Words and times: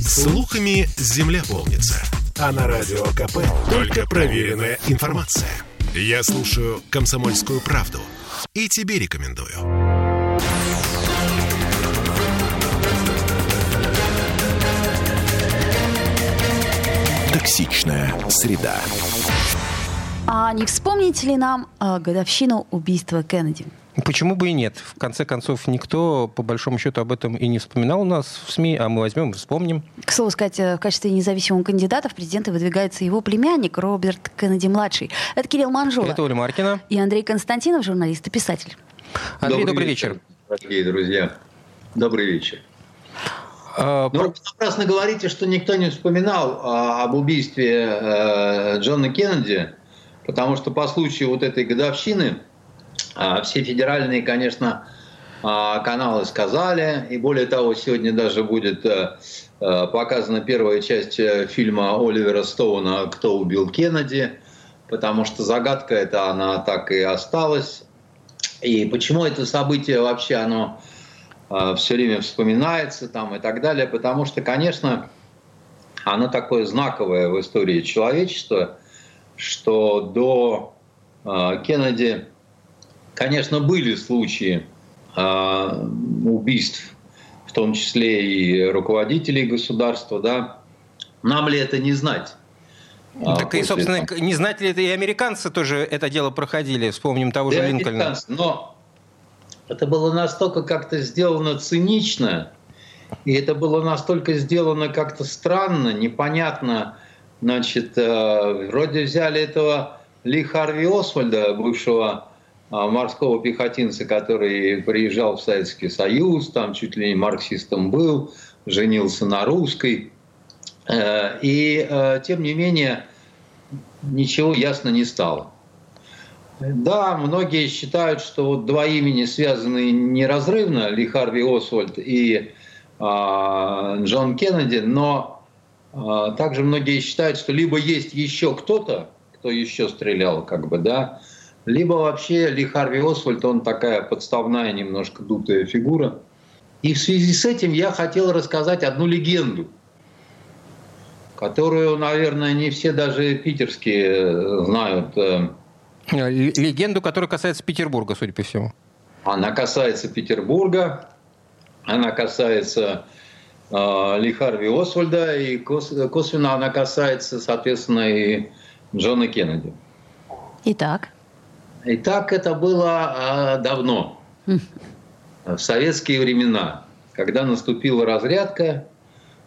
Слухами 0.00 0.88
земля 0.96 1.42
полнится. 1.48 2.00
А 2.38 2.52
на 2.52 2.66
радио 2.66 3.04
КП 3.06 3.38
только 3.70 4.06
проверенная 4.06 4.78
информация. 4.86 5.48
Я 5.94 6.22
слушаю 6.22 6.82
«Комсомольскую 6.90 7.60
правду» 7.60 8.00
и 8.54 8.68
тебе 8.68 8.98
рекомендую. 8.98 9.48
Токсичная 17.32 18.14
среда. 18.28 18.80
А 20.26 20.52
не 20.52 20.66
вспомните 20.66 21.26
ли 21.26 21.36
нам 21.36 21.68
э, 21.80 21.98
годовщину 21.98 22.66
убийства 22.70 23.22
Кеннеди? 23.22 23.66
Почему 24.04 24.36
бы 24.36 24.48
и 24.48 24.52
нет? 24.52 24.76
В 24.76 24.98
конце 24.98 25.24
концов, 25.24 25.66
никто, 25.66 26.28
по 26.28 26.42
большому 26.42 26.78
счету, 26.78 27.00
об 27.00 27.12
этом 27.12 27.36
и 27.36 27.48
не 27.48 27.58
вспоминал 27.58 28.02
у 28.02 28.04
нас 28.04 28.40
в 28.46 28.52
СМИ, 28.52 28.76
а 28.76 28.88
мы 28.88 29.00
возьмем 29.00 29.30
и 29.30 29.34
вспомним. 29.34 29.82
К 30.04 30.12
слову 30.12 30.30
сказать, 30.30 30.60
э, 30.60 30.76
в 30.76 30.80
качестве 30.80 31.10
независимого 31.10 31.62
кандидата 31.62 32.08
в 32.08 32.14
президенты 32.14 32.52
выдвигается 32.52 33.04
его 33.04 33.20
племянник 33.20 33.76
Роберт 33.78 34.30
Кеннеди-младший. 34.36 35.10
Это 35.34 35.48
Кирилл 35.48 35.70
Манжула. 35.70 36.06
Это 36.06 36.22
Оля 36.22 36.34
Маркина. 36.34 36.80
И 36.88 36.98
Андрей 36.98 37.22
Константинов, 37.22 37.84
журналист 37.84 38.26
и 38.26 38.30
писатель. 38.30 38.76
Андрей, 39.40 39.60
добрый, 39.60 39.66
добрый 39.66 39.86
вечер. 39.86 40.08
вечер. 40.10 40.22
Дорогие 40.48 40.84
друзья, 40.84 41.32
добрый 41.94 42.26
вечер. 42.26 42.60
А, 43.76 44.10
ну, 44.12 44.34
напрасно 44.52 44.84
говорите, 44.84 45.28
что 45.28 45.46
никто 45.46 45.76
не 45.76 45.90
вспоминал 45.90 46.60
а, 46.62 47.04
об 47.04 47.14
убийстве 47.14 47.86
а, 47.88 48.78
Джона 48.78 49.08
Кеннеди, 49.10 49.74
потому 50.26 50.56
что 50.56 50.70
по 50.70 50.88
случаю 50.88 51.30
вот 51.30 51.42
этой 51.42 51.64
годовщины 51.64 52.38
все 53.42 53.62
федеральные, 53.62 54.22
конечно, 54.22 54.86
а, 55.42 55.78
каналы 55.80 56.24
сказали, 56.24 57.06
и 57.10 57.16
более 57.16 57.46
того, 57.46 57.74
сегодня 57.74 58.12
даже 58.12 58.42
будет 58.42 58.84
э, 58.84 59.18
э, 59.60 59.86
показана 59.86 60.40
первая 60.40 60.82
часть 60.82 61.20
э, 61.20 61.46
фильма 61.46 61.94
Оливера 61.96 62.42
Стоуна 62.42 63.06
«Кто 63.06 63.38
убил 63.38 63.70
Кеннеди», 63.70 64.40
потому 64.88 65.24
что 65.24 65.44
загадка 65.44 65.94
эта, 65.94 66.28
она 66.30 66.58
так 66.58 66.90
и 66.90 67.02
осталась. 67.02 67.84
И 68.62 68.86
почему 68.86 69.24
это 69.24 69.46
событие 69.46 70.00
вообще, 70.00 70.36
оно 70.36 70.80
все 71.76 71.94
время 71.94 72.20
вспоминается 72.20 73.08
там 73.08 73.34
и 73.34 73.38
так 73.38 73.62
далее, 73.62 73.86
потому 73.86 74.24
что, 74.24 74.42
конечно, 74.42 75.08
оно 76.04 76.28
такое 76.28 76.66
знаковое 76.66 77.28
в 77.28 77.40
истории 77.40 77.80
человечества, 77.82 78.76
что 79.36 80.00
до 80.00 80.74
Кеннеди 81.24 82.26
Конечно, 83.18 83.58
были 83.58 83.96
случаи 83.96 84.64
э, 85.16 85.86
убийств, 86.24 86.94
в 87.48 87.52
том 87.52 87.72
числе 87.72 88.24
и 88.24 88.70
руководителей 88.70 89.44
государства, 89.44 90.20
да. 90.20 90.58
Нам 91.24 91.48
ли 91.48 91.58
это 91.58 91.78
не 91.78 91.94
знать? 91.94 92.36
А, 93.26 93.34
так 93.34 93.52
и, 93.56 93.64
собственно, 93.64 93.96
этого. 93.96 94.20
не 94.20 94.34
знать 94.34 94.60
ли 94.60 94.68
это 94.68 94.82
и 94.82 94.86
американцы 94.86 95.50
тоже 95.50 95.78
это 95.78 96.08
дело 96.08 96.30
проходили, 96.30 96.90
вспомним 96.90 97.32
того 97.32 97.50
да, 97.50 97.56
же 97.56 97.66
Линкольна. 97.66 98.14
Но 98.28 98.76
это 99.66 99.88
было 99.88 100.12
настолько 100.12 100.62
как-то 100.62 101.00
сделано 101.00 101.58
цинично, 101.58 102.52
и 103.24 103.32
это 103.32 103.56
было 103.56 103.82
настолько 103.82 104.34
сделано 104.34 104.90
как-то 104.90 105.24
странно, 105.24 105.92
непонятно. 105.92 106.96
Значит, 107.42 107.98
э, 107.98 108.68
вроде 108.70 109.02
взяли 109.02 109.40
этого 109.40 109.98
Ли 110.22 110.44
Харви 110.44 110.86
Освальда, 110.86 111.54
бывшего 111.54 112.28
а, 112.28 112.28
морского 112.70 113.42
пехотинца, 113.42 114.04
который 114.04 114.82
приезжал 114.82 115.36
в 115.36 115.42
Советский 115.42 115.88
Союз, 115.88 116.50
там 116.50 116.74
чуть 116.74 116.96
ли 116.96 117.08
не 117.08 117.14
марксистом 117.14 117.90
был, 117.90 118.32
женился 118.66 119.26
на 119.26 119.44
русской. 119.44 120.12
Э, 120.86 121.38
и 121.42 121.86
э, 121.88 122.20
тем 122.26 122.42
не 122.42 122.54
менее 122.54 123.04
ничего 124.02 124.52
ясно 124.52 124.90
не 124.90 125.04
стало. 125.04 125.52
Да, 126.60 127.16
многие 127.16 127.68
считают, 127.68 128.20
что 128.20 128.44
вот 128.44 128.66
два 128.66 128.84
имени 128.84 129.24
связаны 129.26 129.92
неразрывно, 129.92 130.88
Ли 130.88 131.06
Харви 131.06 131.42
Освальд 131.42 131.98
и 131.98 132.52
а, 132.98 133.96
Джон 134.02 134.36
Кеннеди, 134.36 134.78
но 134.78 135.46
а, 135.92 136.32
также 136.32 136.64
многие 136.64 136.98
считают, 136.98 137.38
что 137.38 137.52
либо 137.52 137.78
есть 137.78 138.12
еще 138.12 138.56
кто-то, 138.56 139.10
кто 139.34 139.50
еще 139.50 139.88
стрелял, 139.88 140.44
как 140.44 140.66
бы, 140.66 140.78
да, 140.78 141.20
либо 141.68 141.94
вообще 141.94 142.48
Ли 142.48 142.64
Харви 142.64 143.00
Освальд, 143.00 143.44
он 143.44 143.60
такая 143.60 144.02
подставная, 144.02 144.72
немножко 144.72 145.22
дутая 145.22 145.66
фигура. 145.66 146.18
И 146.82 146.94
в 146.94 146.98
связи 146.98 147.32
с 147.32 147.44
этим 147.44 147.72
я 147.72 147.92
хотел 147.92 148.32
рассказать 148.32 148.82
одну 148.82 149.06
легенду, 149.06 149.68
которую, 151.36 151.98
наверное, 151.98 152.54
не 152.54 152.70
все 152.70 152.92
даже 152.92 153.34
питерские 153.34 154.06
э, 154.06 154.64
знают. 154.64 155.16
Э. 155.16 155.48
Легенду, 156.10 157.02
которая 157.02 157.28
касается 157.28 157.62
Петербурга, 157.62 158.14
судя 158.14 158.32
по 158.32 158.42
всему. 158.42 158.72
Она 159.24 159.50
касается 159.50 160.08
Петербурга, 160.08 161.10
она 161.84 162.12
касается 162.12 163.04
э, 163.70 164.20
Ли 164.20 164.32
Харви 164.32 164.68
Освальда, 164.68 165.36
и 165.36 165.58
косвенно 165.58 166.54
она 166.54 166.70
касается, 166.70 167.40
соответственно, 167.40 168.08
и 168.08 168.48
Джона 168.96 169.28
Кеннеди. 169.28 169.74
Итак. 170.64 171.10
И 171.84 171.96
так 171.96 172.32
это 172.32 172.54
было 172.54 173.14
а, 173.16 173.56
давно, 173.58 174.20
в 175.44 175.58
советские 175.58 176.20
времена, 176.20 176.84
когда 177.12 177.44
наступила 177.44 178.04
разрядка, 178.04 178.86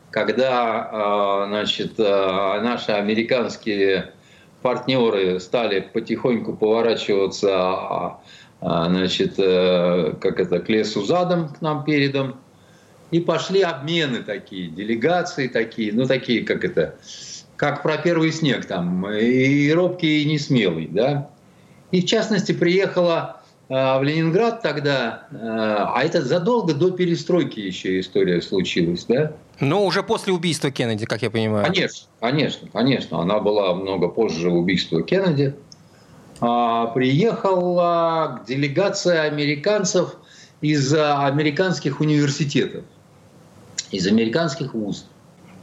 когда 0.10 0.90
а, 0.92 1.46
значит, 1.48 1.94
а, 2.00 2.62
наши 2.62 2.92
американские 2.92 4.12
партнеры 4.62 5.40
стали 5.40 5.80
потихоньку 5.80 6.54
поворачиваться 6.54 8.18
значит, 8.62 9.40
э, 9.40 10.14
как 10.22 10.40
это, 10.40 10.60
к 10.60 10.70
лесу 10.70 11.04
задом, 11.04 11.50
к 11.50 11.62
нам 11.62 11.84
передом, 11.84 12.36
и 13.10 13.20
пошли 13.20 13.62
обмены 13.62 14.22
такие, 14.22 14.70
делегации 14.70 15.48
такие, 15.48 15.92
ну 15.92 16.06
такие, 16.06 16.44
как 16.44 16.64
это, 16.64 16.96
как 17.56 17.82
про 17.82 17.98
первый 17.98 18.32
снег 18.32 18.66
там, 18.66 19.10
и 19.10 19.72
робкий, 19.72 20.22
и 20.22 20.26
несмелый, 20.26 20.88
да. 20.88 21.30
И 21.92 22.02
в 22.02 22.06
частности 22.06 22.54
приехала 22.54 23.42
э, 23.70 23.74
в 23.74 24.04
Ленинград 24.04 24.62
тогда, 24.62 25.28
э, 25.32 25.36
а 25.38 26.02
это 26.04 26.22
задолго 26.22 26.74
до 26.74 26.92
перестройки 26.92 27.60
еще 27.60 28.00
история 28.00 28.42
случилась, 28.42 29.06
да? 29.06 29.34
Но 29.60 29.86
уже 29.86 30.02
после 30.02 30.34
убийства 30.34 30.72
Кеннеди, 30.72 31.06
как 31.06 31.22
я 31.22 31.30
понимаю. 31.30 31.66
Конечно, 31.66 32.08
конечно, 32.20 32.68
конечно. 32.72 33.22
Она 33.22 33.40
была 33.40 33.76
много 33.76 34.08
позже 34.08 34.50
убийства 34.50 35.04
Кеннеди. 35.04 35.54
А, 36.40 36.88
приехала 36.88 38.42
делегация 38.48 39.24
американцев 39.24 40.16
из 40.62 40.94
американских 40.94 42.00
университетов, 42.00 42.84
из 43.92 44.08
американских 44.08 44.74
вузов. 44.74 45.06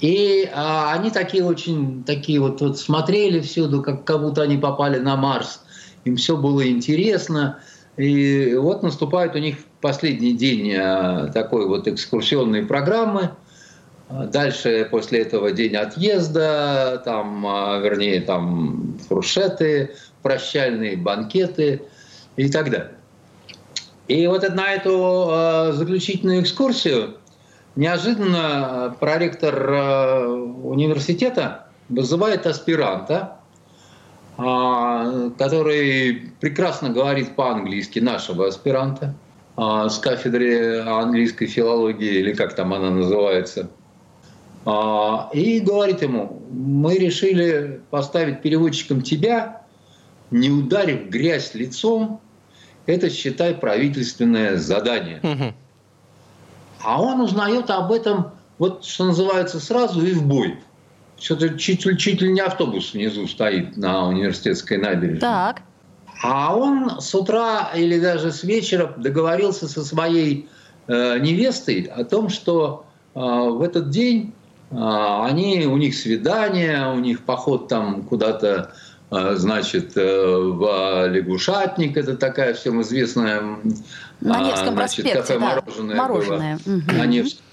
И 0.01 0.49
а, 0.55 0.93
они 0.93 1.11
такие 1.11 1.45
очень, 1.45 2.05
такие 2.05 2.39
вот, 2.39 2.61
вот 2.61 2.79
смотрели 2.79 3.41
всюду, 3.41 3.83
как, 3.83 4.05
как 4.05 4.21
будто 4.21 4.43
они 4.43 4.57
попали 4.57 4.99
на 4.99 5.17
Марс 5.17 5.63
им 6.05 6.17
все 6.17 6.37
было 6.37 6.69
интересно. 6.69 7.59
И 7.97 8.55
вот 8.55 8.83
наступает 8.83 9.35
у 9.35 9.39
них 9.39 9.57
последний 9.81 10.33
день 10.33 10.73
э, 10.73 11.31
такой 11.35 11.67
вот 11.67 11.89
экскурсионной 11.89 12.65
программы. 12.65 13.31
Дальше 14.09 14.89
после 14.91 15.21
этого 15.21 15.51
день 15.53 15.75
отъезда, 15.77 17.03
там, 17.05 17.45
э, 17.45 17.81
вернее, 17.83 18.21
там 18.21 18.99
фуршеты, 19.09 19.97
прощальные 20.23 20.97
банкеты 20.97 21.83
и 22.37 22.49
так 22.49 22.71
далее. 22.71 22.93
И 24.07 24.27
вот 24.29 24.49
на 24.49 24.73
эту 24.73 25.29
э, 25.31 25.73
заключительную 25.73 26.43
экскурсию 26.43 27.17
неожиданно 27.75 28.97
проректор 29.01 29.71
университета 30.63 31.67
вызывает 31.89 32.47
аспиранта, 32.47 33.38
который 34.39 36.31
прекрасно 36.39 36.91
говорит 36.91 37.35
по-английски, 37.35 37.99
нашего 37.99 38.47
аспиранта 38.47 39.17
а, 39.57 39.89
с 39.89 39.99
кафедры 39.99 40.79
английской 40.79 41.47
филологии, 41.47 42.21
или 42.21 42.33
как 42.33 42.55
там 42.55 42.73
она 42.73 42.91
называется. 42.91 43.69
А, 44.65 45.29
и 45.33 45.59
говорит 45.59 46.03
ему, 46.03 46.41
мы 46.53 46.97
решили 46.99 47.81
поставить 47.91 48.41
переводчиком 48.41 49.03
тебя, 49.03 49.63
не 50.31 50.51
ударив 50.51 51.09
грязь 51.09 51.55
лицом, 51.55 52.21
это, 52.87 53.11
считай, 53.11 53.55
правительственное 53.55 54.57
задание. 54.57 55.19
Угу. 55.25 55.55
А 56.85 57.03
он 57.03 57.21
узнает 57.21 57.71
об 57.71 57.91
этом, 57.91 58.31
вот 58.59 58.85
что 58.85 59.07
называется, 59.07 59.59
сразу 59.59 60.07
и 60.07 60.13
в 60.13 60.25
бой. 60.25 60.61
Что-то 61.21 61.59
чуть, 61.59 61.81
чуть 61.99 62.23
ли 62.23 62.33
не 62.33 62.41
автобус 62.41 62.93
внизу 62.93 63.27
стоит 63.27 63.77
на 63.77 64.09
университетской 64.09 64.79
набережной. 64.79 65.21
Так. 65.21 65.63
А 66.23 66.57
он 66.57 67.01
с 67.01 67.15
утра 67.15 67.71
или 67.75 67.99
даже 67.99 68.33
с 68.33 68.43
вечера 68.45 68.93
договорился 68.97 69.69
со 69.69 69.85
своей 69.85 70.49
э, 70.87 71.19
невестой 71.19 71.83
о 71.83 72.05
том, 72.05 72.29
что 72.29 72.87
э, 73.15 73.21
в 73.21 73.63
этот 73.63 73.91
день 73.91 74.33
а, 74.71 75.27
они, 75.27 75.67
у 75.67 75.77
них 75.77 75.95
свидание, 75.95 76.93
у 76.93 76.99
них 76.99 77.25
поход 77.25 77.69
там 77.69 78.03
куда-то, 78.03 78.73
а, 79.11 79.35
значит, 79.37 79.97
э, 79.97 80.01
в 80.03 81.09
лягушатник, 81.09 81.97
это 81.97 82.17
такая 82.17 82.53
всем 82.53 82.83
известная 82.83 83.41
на 84.21 84.41
Невском 84.41 84.75
значит, 84.75 85.05
проспекте, 85.05 85.15
кафе 85.15 85.39
да. 85.39 85.41
мороженое, 85.41 85.97
мороженое. 85.97 86.59
было 86.65 86.77
угу. 86.77 86.93
на 86.93 87.07
Невском. 87.07 87.45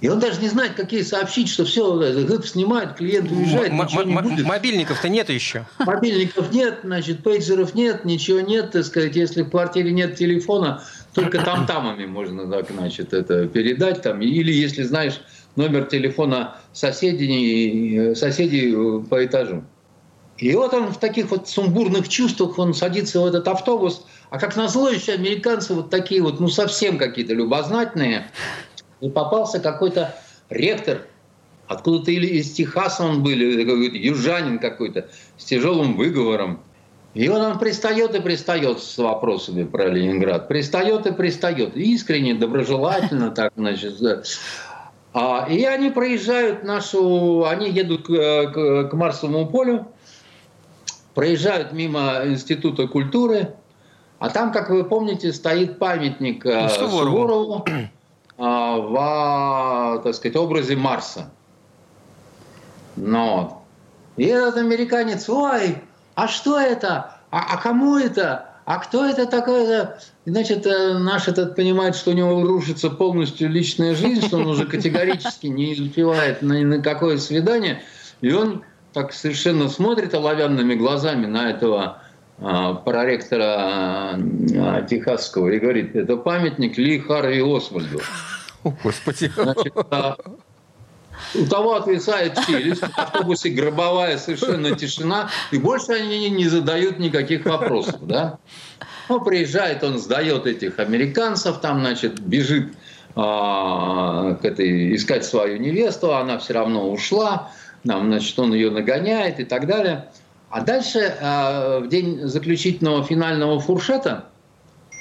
И 0.00 0.08
он 0.08 0.18
даже 0.18 0.40
не 0.40 0.48
знает, 0.48 0.74
какие 0.74 1.02
сообщить, 1.02 1.48
что 1.48 1.64
все, 1.64 1.94
ГЭП 2.24 2.46
снимает, 2.46 2.94
клиент 2.94 3.30
уезжает, 3.30 3.70
м- 3.70 3.76
ничего 3.78 4.02
не 4.02 4.16
будет. 4.16 4.46
Мобильников-то 4.46 5.08
нет 5.10 5.28
еще. 5.28 5.66
Мобильников 5.78 6.52
нет, 6.52 6.80
значит, 6.84 7.22
пейджеров 7.22 7.74
нет, 7.74 8.04
ничего 8.04 8.40
нет, 8.40 8.70
так 8.70 8.84
сказать. 8.84 9.14
Если 9.14 9.42
в 9.42 9.50
квартире 9.50 9.92
нет 9.92 10.16
телефона, 10.16 10.82
только 11.12 11.42
там-тамами 11.42 12.06
можно, 12.06 12.50
так, 12.50 12.70
значит, 12.70 13.12
это 13.12 13.46
передать. 13.46 14.00
Там. 14.02 14.22
Или 14.22 14.52
если 14.52 14.84
знаешь 14.84 15.20
номер 15.56 15.84
телефона 15.84 16.56
соседей, 16.72 18.14
соседей 18.14 19.02
по 19.04 19.24
этажу. 19.24 19.64
И 20.38 20.54
вот 20.54 20.72
он 20.72 20.86
в 20.86 20.98
таких 20.98 21.30
вот 21.30 21.48
сумбурных 21.48 22.08
чувствах, 22.08 22.58
он 22.58 22.72
садится 22.72 23.20
в 23.20 23.26
этот 23.26 23.46
автобус, 23.46 24.06
а 24.30 24.38
как 24.38 24.56
назло 24.56 24.88
еще 24.88 25.12
американцы 25.12 25.74
вот 25.74 25.90
такие 25.90 26.22
вот, 26.22 26.40
ну 26.40 26.48
совсем 26.48 26.96
какие-то 26.96 27.34
любознательные, 27.34 28.30
и 29.00 29.08
попался 29.08 29.60
какой-то 29.60 30.14
ректор, 30.48 31.06
откуда-то 31.68 32.10
или 32.10 32.26
из 32.26 32.52
Техаса 32.52 33.04
он 33.04 33.22
был, 33.22 33.30
или 33.30 33.64
какой-то 33.64 33.96
южанин 33.96 34.58
какой-то, 34.58 35.08
с 35.36 35.44
тяжелым 35.44 35.96
выговором. 35.96 36.60
И 37.14 37.28
вот 37.28 37.40
он 37.40 37.58
пристает 37.58 38.14
и 38.14 38.20
пристает 38.20 38.80
с 38.80 38.96
вопросами 38.98 39.64
про 39.64 39.88
Ленинград. 39.88 40.46
Пристает 40.46 41.06
и 41.06 41.12
пристает. 41.12 41.76
Искренне, 41.76 42.34
доброжелательно 42.34 43.30
так, 43.34 43.52
значит. 43.56 43.96
А, 45.12 45.46
и 45.50 45.64
они 45.64 45.90
проезжают 45.90 46.62
нашу... 46.62 47.44
Они 47.46 47.68
едут 47.68 48.06
к, 48.06 48.06
к, 48.06 48.88
к 48.90 48.92
Марсовому 48.92 49.46
полю, 49.46 49.88
проезжают 51.14 51.72
мимо 51.72 52.22
Института 52.26 52.86
культуры, 52.86 53.54
а 54.20 54.30
там, 54.30 54.52
как 54.52 54.70
вы 54.70 54.84
помните, 54.84 55.32
стоит 55.32 55.78
памятник 55.78 56.46
э, 56.46 56.68
Суворову, 56.68 57.16
Суворову 57.16 57.64
а, 57.66 57.90
в, 58.46 60.00
так 60.02 60.14
сказать, 60.14 60.36
образе 60.36 60.76
Марса. 60.76 61.30
Но 62.96 63.64
и 64.16 64.24
этот 64.24 64.56
американец, 64.56 65.28
ой, 65.28 65.76
а 66.14 66.28
что 66.28 66.58
это? 66.58 67.16
А, 67.30 67.54
а 67.54 67.56
кому 67.58 67.96
это? 67.96 68.46
А 68.64 68.78
кто 68.78 69.04
это 69.04 69.26
такой? 69.26 69.66
Значит, 70.26 70.66
э, 70.66 70.98
наш 70.98 71.28
этот 71.28 71.56
понимает, 71.56 71.96
что 71.96 72.10
у 72.10 72.14
него 72.14 72.42
рушится 72.42 72.90
полностью 72.90 73.48
личная 73.48 73.94
жизнь, 73.94 74.26
что 74.26 74.38
он 74.38 74.46
уже 74.46 74.66
категорически 74.66 75.46
не 75.46 75.72
успевает 75.72 76.42
ни 76.42 76.62
на 76.62 76.82
какое 76.82 77.18
свидание. 77.18 77.82
И 78.20 78.32
он 78.32 78.62
так 78.92 79.12
совершенно 79.12 79.68
смотрит 79.68 80.14
оловянными 80.14 80.74
глазами 80.74 81.26
на 81.26 81.50
этого 81.50 81.82
а, 81.84 82.02
проректора 82.40 84.16
а, 84.16 84.82
Техасского 84.88 85.48
и 85.48 85.58
говорит, 85.58 85.94
это 85.94 86.16
памятник 86.16 86.78
Ли 86.78 86.98
Харви 86.98 87.40
Освальду. 87.40 88.00
О, 88.64 88.72
Господи. 88.82 89.30
Значит, 89.34 89.74
а, 89.90 90.16
у 91.34 91.46
того 91.46 91.74
отвисает 91.74 92.38
челюсть, 92.46 92.82
в 92.82 92.98
автобусе 92.98 93.50
гробовая 93.50 94.16
совершенно 94.18 94.74
тишина, 94.74 95.28
и 95.50 95.58
больше 95.58 95.92
они 95.92 96.30
не 96.30 96.48
задают 96.48 96.98
никаких 96.98 97.44
вопросов. 97.44 98.06
Да? 98.06 98.38
Ну, 99.08 99.20
приезжает, 99.20 99.84
он 99.84 99.98
сдает 99.98 100.46
этих 100.46 100.78
американцев, 100.78 101.60
там, 101.60 101.80
значит, 101.80 102.20
бежит 102.20 102.72
а, 103.16 104.34
к 104.34 104.44
этой, 104.44 104.94
искать 104.94 105.24
свою 105.24 105.58
невесту, 105.58 106.14
она 106.14 106.38
все 106.38 106.54
равно 106.54 106.90
ушла, 106.90 107.50
там, 107.86 108.06
значит, 108.06 108.38
он 108.38 108.54
ее 108.54 108.70
нагоняет 108.70 109.40
и 109.40 109.44
так 109.44 109.66
далее. 109.66 110.06
А 110.50 110.62
дальше, 110.62 111.16
а, 111.20 111.78
в 111.78 111.88
день 111.88 112.26
заключительного 112.26 113.04
финального 113.04 113.60
фуршета, 113.60 114.24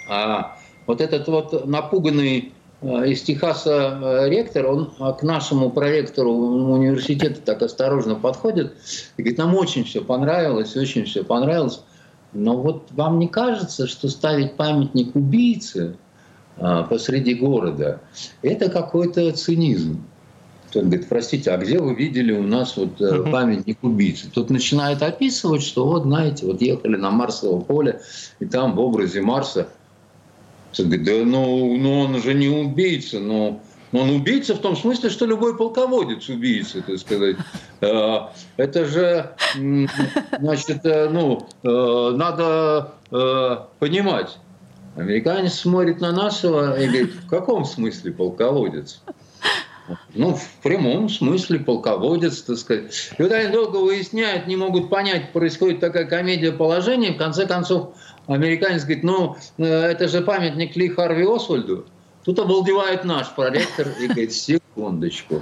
а, 0.07 0.55
вот 0.85 1.01
этот 1.01 1.27
вот 1.27 1.65
напуганный 1.65 2.53
а, 2.83 3.03
из 3.05 3.23
Техаса 3.23 4.27
ректор, 4.27 4.67
он 4.67 4.91
к 5.15 5.23
нашему 5.23 5.71
проректору 5.71 6.31
университета 6.31 7.41
так 7.41 7.63
осторожно 7.63 8.13
подходит 8.13 8.75
и 9.17 9.23
говорит, 9.23 9.39
нам 9.39 9.55
очень 9.55 9.85
все 9.85 10.01
понравилось, 10.01 10.77
очень 10.77 11.05
все 11.05 11.23
понравилось, 11.23 11.81
но 12.31 12.55
вот 12.55 12.91
вам 12.91 13.17
не 13.17 13.27
кажется, 13.27 13.87
что 13.87 14.07
ставить 14.07 14.55
памятник 14.55 15.15
убийце 15.15 15.95
посреди 16.89 17.33
города, 17.33 18.01
это 18.43 18.69
какой-то 18.69 19.31
цинизм. 19.31 20.03
Он 20.75 20.83
говорит, 20.83 21.07
простите, 21.09 21.51
а 21.51 21.57
где 21.57 21.79
вы 21.79 21.95
видели 21.95 22.31
у 22.31 22.43
нас 22.43 22.77
вот 22.77 22.99
uh 23.01 23.29
памятник 23.31 23.77
убийцы? 23.81 24.29
Тут 24.31 24.49
начинает 24.49 25.01
описывать, 25.01 25.63
что 25.63 25.85
вот, 25.85 26.03
знаете, 26.03 26.45
вот 26.45 26.61
ехали 26.61 26.95
на 26.95 27.11
Марсово 27.11 27.61
поле, 27.61 28.01
и 28.39 28.45
там 28.45 28.75
в 28.75 28.79
образе 28.79 29.21
Марса. 29.21 29.69
Он 30.77 30.85
говорит, 30.85 31.05
да 31.05 31.25
ну, 31.25 31.77
ну 31.77 31.99
он 32.01 32.21
же 32.21 32.33
не 32.33 32.49
убийца, 32.49 33.19
но 33.19 33.61
но 33.91 34.01
он 34.01 34.11
убийца 34.11 34.53
в 34.53 34.59
том 34.59 34.75
смысле, 34.75 35.09
что 35.09 35.25
любой 35.25 35.57
полководец 35.57 36.29
убийца, 36.29 36.81
так 36.81 36.99
сказать. 36.99 37.37
А, 37.81 38.31
это 38.57 38.85
же, 38.85 39.31
значит, 40.39 40.85
э, 40.85 41.09
ну, 41.09 41.47
э, 41.63 42.11
надо 42.15 42.93
понимать. 43.79 44.37
Американец 44.95 45.53
смотрит 45.53 46.01
на 46.01 46.11
нашего 46.11 46.79
и 46.79 46.87
говорит, 46.87 47.13
в 47.13 47.27
каком 47.27 47.65
смысле 47.65 48.11
полководец? 48.11 49.01
Ну, 50.13 50.35
в 50.35 50.47
прямом 50.63 51.09
смысле 51.09 51.59
полководец, 51.59 52.41
так 52.41 52.57
сказать. 52.57 53.11
И 53.17 53.21
вот 53.21 53.31
они 53.31 53.51
долго 53.51 53.77
выясняют, 53.77 54.47
не 54.47 54.55
могут 54.55 54.89
понять, 54.89 55.31
происходит 55.31 55.79
такая 55.79 56.05
комедия 56.05 56.51
положений. 56.51 57.11
В 57.11 57.17
конце 57.17 57.45
концов, 57.45 57.95
американец 58.27 58.83
говорит, 58.83 59.03
ну, 59.03 59.37
э, 59.57 59.65
это 59.65 60.07
же 60.07 60.21
памятник 60.21 60.75
Ли 60.75 60.89
Харви 60.89 61.25
Освальду. 61.25 61.85
Тут 62.23 62.39
обалдевает 62.39 63.05
наш 63.05 63.33
проректор 63.33 63.87
и 63.99 64.07
говорит, 64.07 64.33
секундочку. 64.33 65.41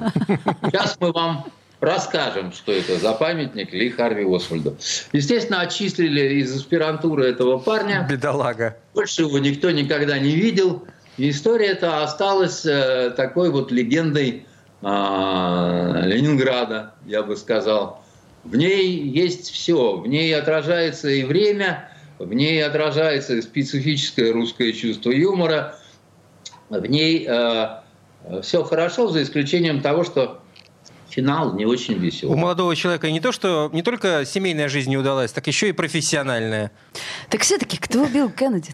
Сейчас 0.64 0.98
мы 1.00 1.12
вам 1.12 1.46
расскажем, 1.80 2.52
что 2.52 2.72
это 2.72 2.98
за 2.98 3.14
памятник 3.14 3.74
Ли 3.74 3.90
Харви 3.90 4.24
Освальду. 4.34 4.78
Естественно, 5.12 5.62
отчислили 5.62 6.40
из 6.40 6.56
аспирантуры 6.56 7.26
этого 7.26 7.58
парня. 7.58 8.08
Бедолага. 8.10 8.78
Больше 8.94 9.24
его 9.24 9.40
никто 9.40 9.72
никогда 9.72 10.18
не 10.18 10.32
видел. 10.32 10.86
История 11.18 11.68
эта 11.68 12.04
осталась 12.04 12.66
э, 12.66 13.12
такой 13.18 13.50
вот 13.50 13.72
легендой 13.72 14.46
а, 14.84 16.02
Ленинграда, 16.04 16.94
я 17.08 17.24
бы 17.24 17.36
сказал. 17.36 18.04
В 18.44 18.56
ней 18.56 18.88
есть 18.88 19.50
все, 19.50 19.98
в 19.98 20.08
ней 20.08 20.34
отражается 20.36 21.10
и 21.10 21.24
время, 21.24 21.90
в 22.20 22.32
ней 22.34 22.64
отражается 22.64 23.42
специфическое 23.42 24.32
русское 24.32 24.72
чувство 24.74 25.10
юмора, 25.10 25.76
в 26.70 26.86
ней 26.86 27.26
э, 27.28 27.68
все 28.44 28.64
хорошо, 28.64 29.08
за 29.08 29.24
исключением 29.24 29.82
того, 29.82 30.04
что 30.04 30.42
финал 31.10 31.54
не 31.54 31.66
очень 31.66 31.96
веселый. 31.96 32.36
У 32.36 32.38
молодого 32.38 32.76
человека 32.76 33.10
не 33.12 33.20
то, 33.20 33.32
что 33.32 33.70
не 33.74 33.82
только 33.82 34.24
семейная 34.26 34.70
жизнь 34.70 34.90
не 34.90 34.98
удалась, 34.98 35.32
так 35.32 35.48
еще 35.48 35.70
и 35.70 35.72
профессиональная. 35.72 36.72
Так 37.30 37.42
все-таки 37.42 37.78
кто 37.78 38.04
убил 38.04 38.30
Кеннеди? 38.30 38.72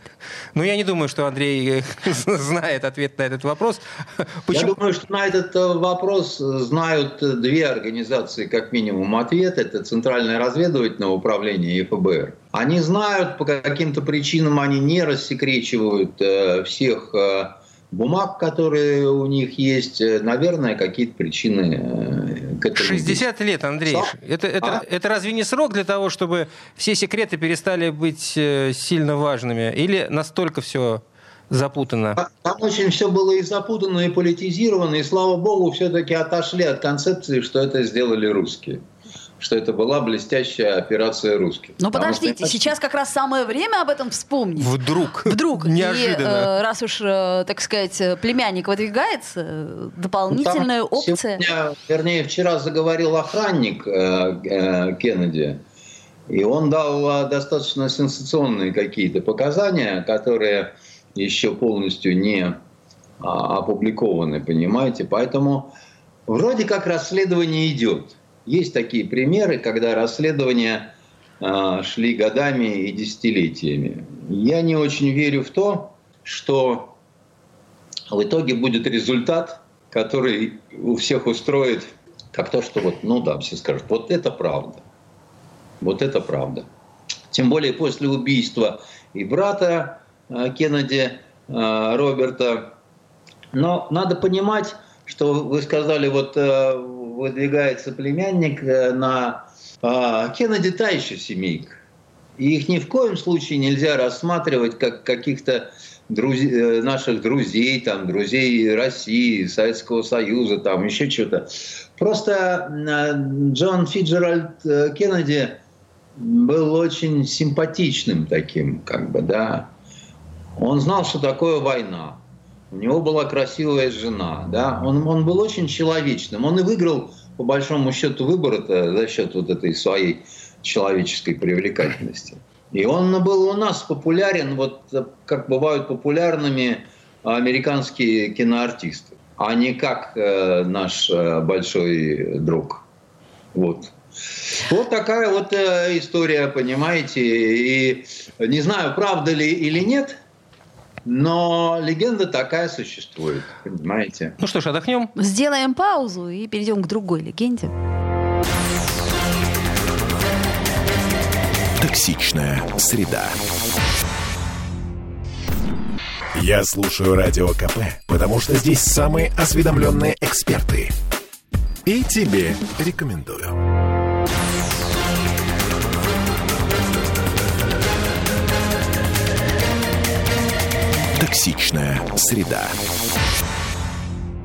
Ну, 0.54 0.64
я 0.64 0.76
не 0.76 0.84
думаю, 0.84 1.10
что 1.10 1.28
Андрей 1.28 1.80
э, 1.80 1.84
знает 2.14 2.84
ответ 2.84 3.18
на 3.18 3.24
этот 3.24 3.44
вопрос. 3.44 3.82
Почему? 4.46 4.70
Я 4.70 4.76
думаю, 4.76 4.94
что 4.94 5.12
на 5.12 5.26
этот 5.26 5.56
э, 5.56 5.74
вопрос 5.74 6.38
знают 6.38 7.20
две 7.20 7.68
организации, 7.68 8.46
как 8.46 8.72
минимум, 8.72 9.16
ответ. 9.16 9.58
Это 9.58 9.84
Центральное 9.84 10.40
разведывательное 10.40 11.10
управление 11.10 11.80
и 11.80 11.84
ФБР. 11.84 12.36
Они 12.52 12.80
знают, 12.80 13.38
по 13.38 13.46
каким-то 13.46 14.02
причинам 14.02 14.60
они 14.60 14.80
не 14.80 15.04
рассекречивают 15.04 16.22
э, 16.22 16.64
всех 16.64 17.14
бумаг, 17.94 18.40
которые 18.40 19.10
у 19.10 19.26
них 19.28 19.58
есть, 19.58 20.02
э, 20.02 20.20
наверное, 20.22 20.76
какие-то 20.76 21.14
причины 21.14 21.80
э, 21.82 22.23
к 22.64 22.66
этому. 22.68 22.88
60 22.88 23.40
лет, 23.42 23.64
Андрей. 23.64 23.98
Это, 24.28 24.48
это, 24.48 24.80
а? 24.80 24.84
это 24.90 25.10
разве 25.10 25.34
не 25.34 25.44
срок 25.44 25.74
для 25.74 25.84
того, 25.84 26.10
чтобы 26.10 26.48
все 26.76 26.96
секреты 26.96 27.38
перестали 27.38 27.90
быть 27.90 28.34
э, 28.36 28.72
сильно 28.74 29.18
важными? 29.18 29.74
Или 29.74 30.08
настолько 30.10 30.62
все 30.62 31.04
запутано? 31.50 32.30
Там 32.42 32.56
очень 32.62 32.90
все 32.90 33.10
было 33.10 33.32
и 33.32 33.42
запутано, 33.42 34.00
и 34.00 34.10
политизировано, 34.10 34.96
и, 34.96 35.04
слава 35.04 35.36
богу, 35.36 35.72
все-таки 35.72 36.14
отошли 36.14 36.64
от 36.64 36.80
концепции, 36.80 37.42
что 37.42 37.60
это 37.60 37.84
сделали 37.84 38.28
русские 38.28 38.82
что 39.44 39.58
это 39.58 39.74
была 39.74 40.00
блестящая 40.00 40.78
операция 40.78 41.38
русских. 41.38 41.76
Ну 41.80 41.92
подождите, 41.92 42.46
что... 42.46 42.48
сейчас 42.48 42.80
как 42.80 42.94
раз 42.94 43.12
самое 43.12 43.44
время 43.44 43.82
об 43.82 43.90
этом 43.90 44.10
вспомнить. 44.10 44.64
Вдруг. 44.64 45.24
Вдруг. 45.26 45.66
Неожиданно. 45.66 46.22
И, 46.22 46.26
э, 46.26 46.62
раз 46.62 46.82
уж, 46.82 47.02
э, 47.02 47.44
так 47.46 47.60
сказать, 47.60 48.02
племянник 48.22 48.68
выдвигается, 48.68 49.92
дополнительная 49.98 50.82
ну, 50.82 50.88
опция. 50.90 51.40
Сегодня, 51.40 51.76
вернее, 51.90 52.24
вчера 52.24 52.58
заговорил 52.60 53.18
охранник 53.18 53.86
э, 53.86 54.96
Кеннеди, 55.00 55.60
и 56.30 56.44
он 56.46 56.70
дал 56.70 57.30
достаточно 57.30 57.90
сенсационные 57.90 58.72
какие-то 58.72 59.20
показания, 59.20 60.02
которые 60.04 60.74
еще 61.16 61.54
полностью 61.54 62.18
не 62.18 62.56
а, 63.20 63.58
опубликованы, 63.58 64.40
понимаете? 64.42 65.04
Поэтому 65.04 65.74
Вроде 66.26 66.66
как 66.66 66.88
расследование 66.88 67.70
идет. 67.72 68.16
Есть 68.46 68.74
такие 68.74 69.06
примеры, 69.06 69.58
когда 69.58 69.96
расследования 69.96 70.94
э, 71.40 71.82
шли 71.84 72.16
годами 72.16 72.88
и 72.88 72.92
десятилетиями. 72.92 74.06
Я 74.30 74.62
не 74.62 74.76
очень 74.76 75.12
верю 75.12 75.44
в 75.44 75.50
то, 75.50 75.96
что 76.24 76.98
в 78.10 78.22
итоге 78.22 78.56
будет 78.56 78.86
результат, 78.88 79.62
который 79.90 80.60
у 80.78 80.96
всех 80.96 81.28
устроит, 81.28 81.86
как 82.32 82.50
то, 82.50 82.62
что 82.62 82.82
вот, 82.82 83.04
ну 83.04 83.22
да, 83.22 83.40
все 83.40 83.56
скажут, 83.56 83.86
вот 83.90 84.12
это 84.12 84.32
правда. 84.32 84.82
Вот 85.82 86.02
это 86.02 86.20
правда. 86.20 86.66
Тем 87.32 87.50
более 87.50 87.74
после 87.74 88.10
убийства 88.10 88.82
и 89.14 89.24
брата 89.24 90.02
э, 90.30 90.54
Кеннеди, 90.58 91.20
э, 91.48 91.96
Роберта. 91.96 92.74
Но 93.52 93.88
надо 93.92 94.16
понимать, 94.16 94.76
что 95.06 95.34
вы 95.34 95.62
сказали, 95.62 96.08
вот 96.08 96.38
э, 96.38 96.78
выдвигается 96.78 97.92
племянник 97.92 98.62
на 98.62 99.46
Кеннеди 100.38 100.72
та 100.72 100.90
еще 100.90 101.18
семейка. 101.18 101.74
И 102.38 102.56
их 102.56 102.70
ни 102.70 102.80
в 102.80 102.88
коем 102.88 103.16
случае 103.18 103.60
нельзя 103.60 103.98
рассматривать 103.98 104.80
как 104.80 105.04
каких-то 105.04 105.72
друзей, 106.10 106.82
наших 106.82 107.22
друзей, 107.22 107.80
там, 107.82 108.08
друзей 108.08 108.74
России, 108.76 109.46
Советского 109.46 110.02
Союза, 110.02 110.58
там, 110.58 110.86
еще 110.86 111.10
что-то. 111.10 111.48
Просто 112.00 112.70
Джон 113.52 113.86
Фиджеральд 113.86 114.62
Кеннеди 114.96 115.50
был 116.16 116.74
очень 116.76 117.26
симпатичным 117.26 118.26
таким, 118.26 118.80
как 118.80 119.12
бы, 119.12 119.22
да. 119.22 119.70
Он 120.60 120.80
знал, 120.80 121.06
что 121.06 121.20
такое 121.20 121.60
война. 121.60 122.18
У 122.74 122.78
него 122.78 123.02
была 123.02 123.26
красивая 123.26 123.92
жена, 123.92 124.48
да. 124.52 124.82
Он, 124.84 125.08
он 125.08 125.26
был 125.26 125.40
очень 125.40 125.68
человечным. 125.68 126.44
Он 126.44 126.58
и 126.58 126.64
выиграл, 126.64 127.12
по 127.38 127.44
большому 127.44 127.92
счету, 127.92 128.26
выборы 128.26 128.64
за 128.68 129.08
счет 129.08 129.36
вот 129.36 129.52
этой 129.52 129.76
своей 129.76 130.24
человеческой 130.64 131.36
привлекательности. 131.36 132.36
И 132.72 132.86
он 132.86 133.24
был 133.24 133.50
у 133.50 133.54
нас 133.54 133.84
популярен, 133.84 134.56
вот 134.56 134.82
как 135.26 135.50
бывают 135.50 135.88
популярными 135.88 136.80
американские 137.24 138.30
киноартисты, 138.30 139.16
а 139.38 139.54
не 139.54 139.76
как 139.76 140.18
э, 140.18 140.64
наш 140.64 141.12
э, 141.12 141.42
большой 141.42 142.40
друг. 142.40 142.82
Вот. 143.54 143.92
Вот 144.72 144.90
такая 144.90 145.30
вот 145.30 145.54
э, 145.54 145.96
история, 146.00 146.48
понимаете. 146.48 147.22
И 147.22 148.06
не 148.40 148.62
знаю, 148.62 148.96
правда 148.96 149.32
ли 149.32 149.48
или 149.48 149.80
нет, 149.80 150.18
но 151.06 151.80
легенда 151.82 152.28
такая 152.28 152.70
существует, 152.70 153.44
понимаете. 153.64 154.36
Ну 154.40 154.48
что 154.48 154.62
ж, 154.62 154.68
отдохнем. 154.68 155.10
Сделаем 155.16 155.74
паузу 155.74 156.30
и 156.30 156.48
перейдем 156.48 156.82
к 156.82 156.88
другой 156.88 157.22
легенде. 157.22 157.70
Токсичная 161.82 162.62
среда. 162.78 163.26
Я 166.42 166.64
слушаю 166.64 167.16
Радио 167.16 167.50
КП, 167.50 167.80
потому 168.08 168.40
что 168.40 168.56
здесь 168.56 168.80
самые 168.80 169.32
осведомленные 169.38 170.16
эксперты. 170.20 170.90
И 171.86 172.04
тебе 172.04 172.56
рекомендую. 172.80 173.63
Токсичная 181.26 182.02
среда. 182.18 182.68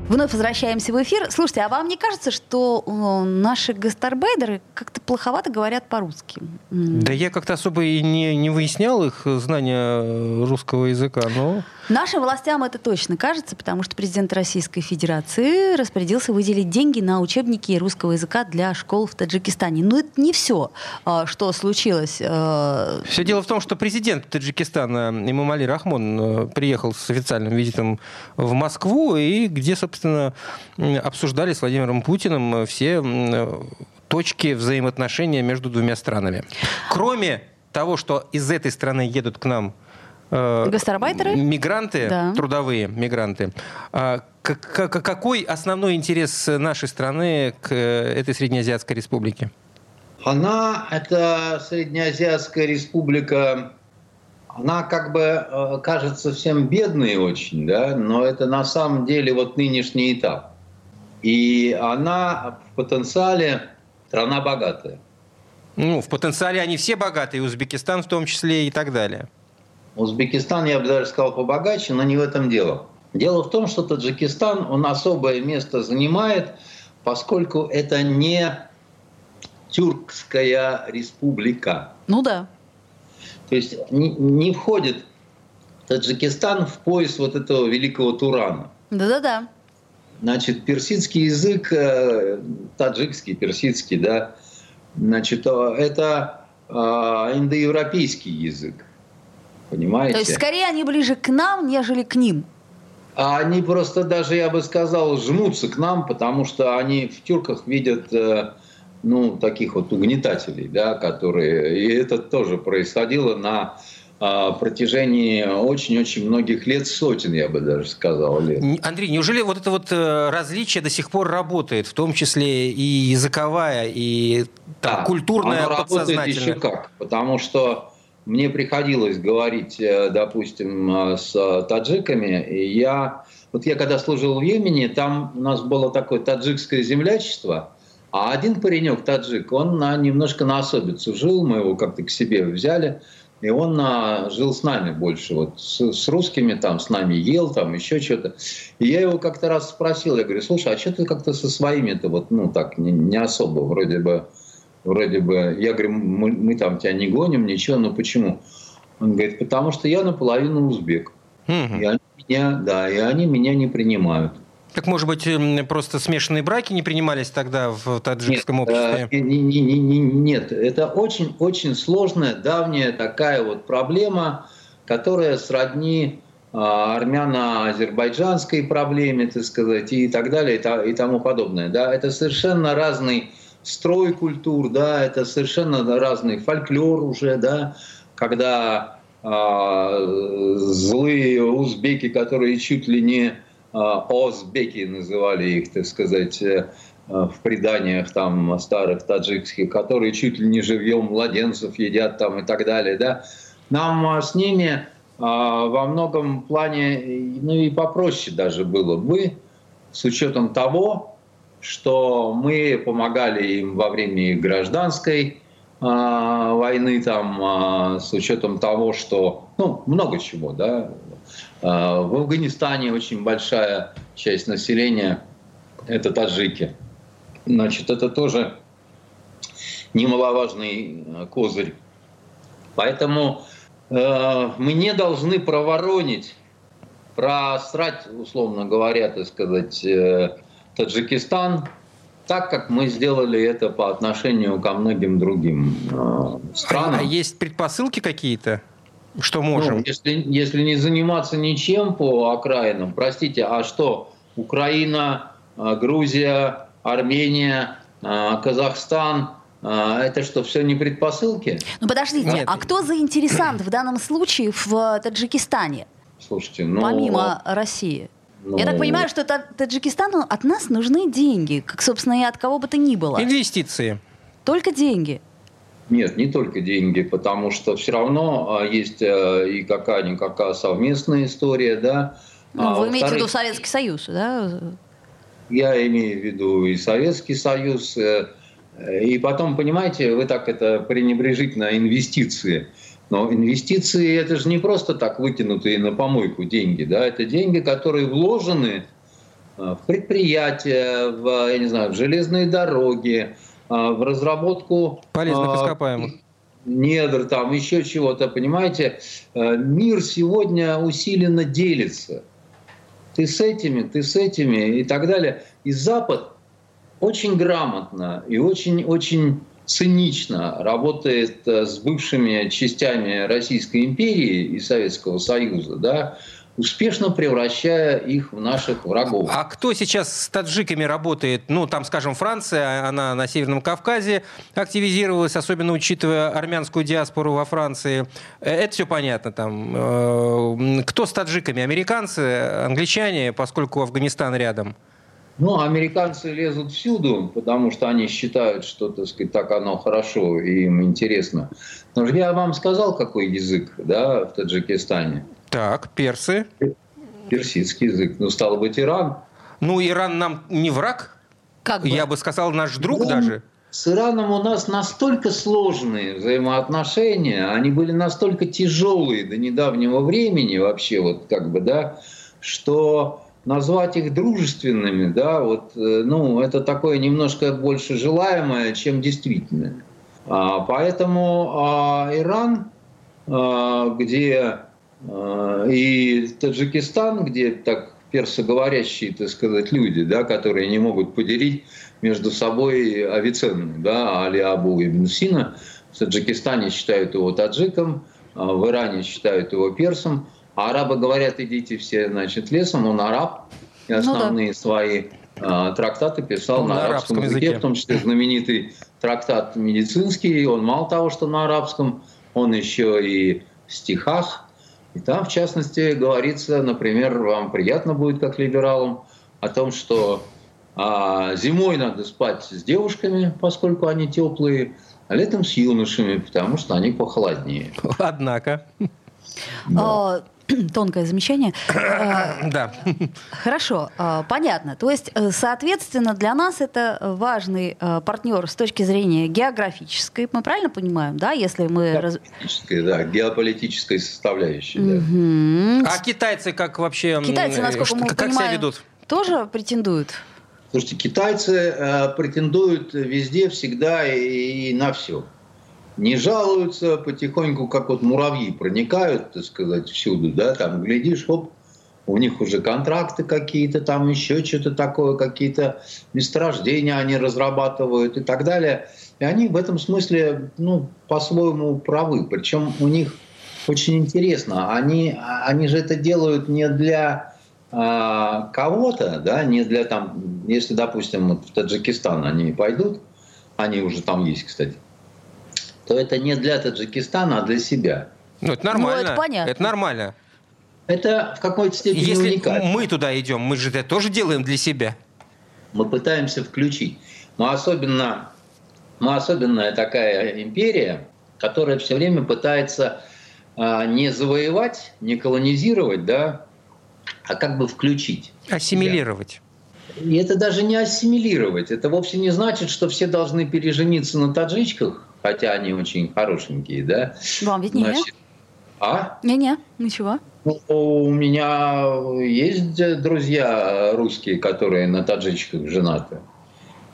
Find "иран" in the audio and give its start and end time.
358.77-359.17, 359.81-360.17, 382.13-382.71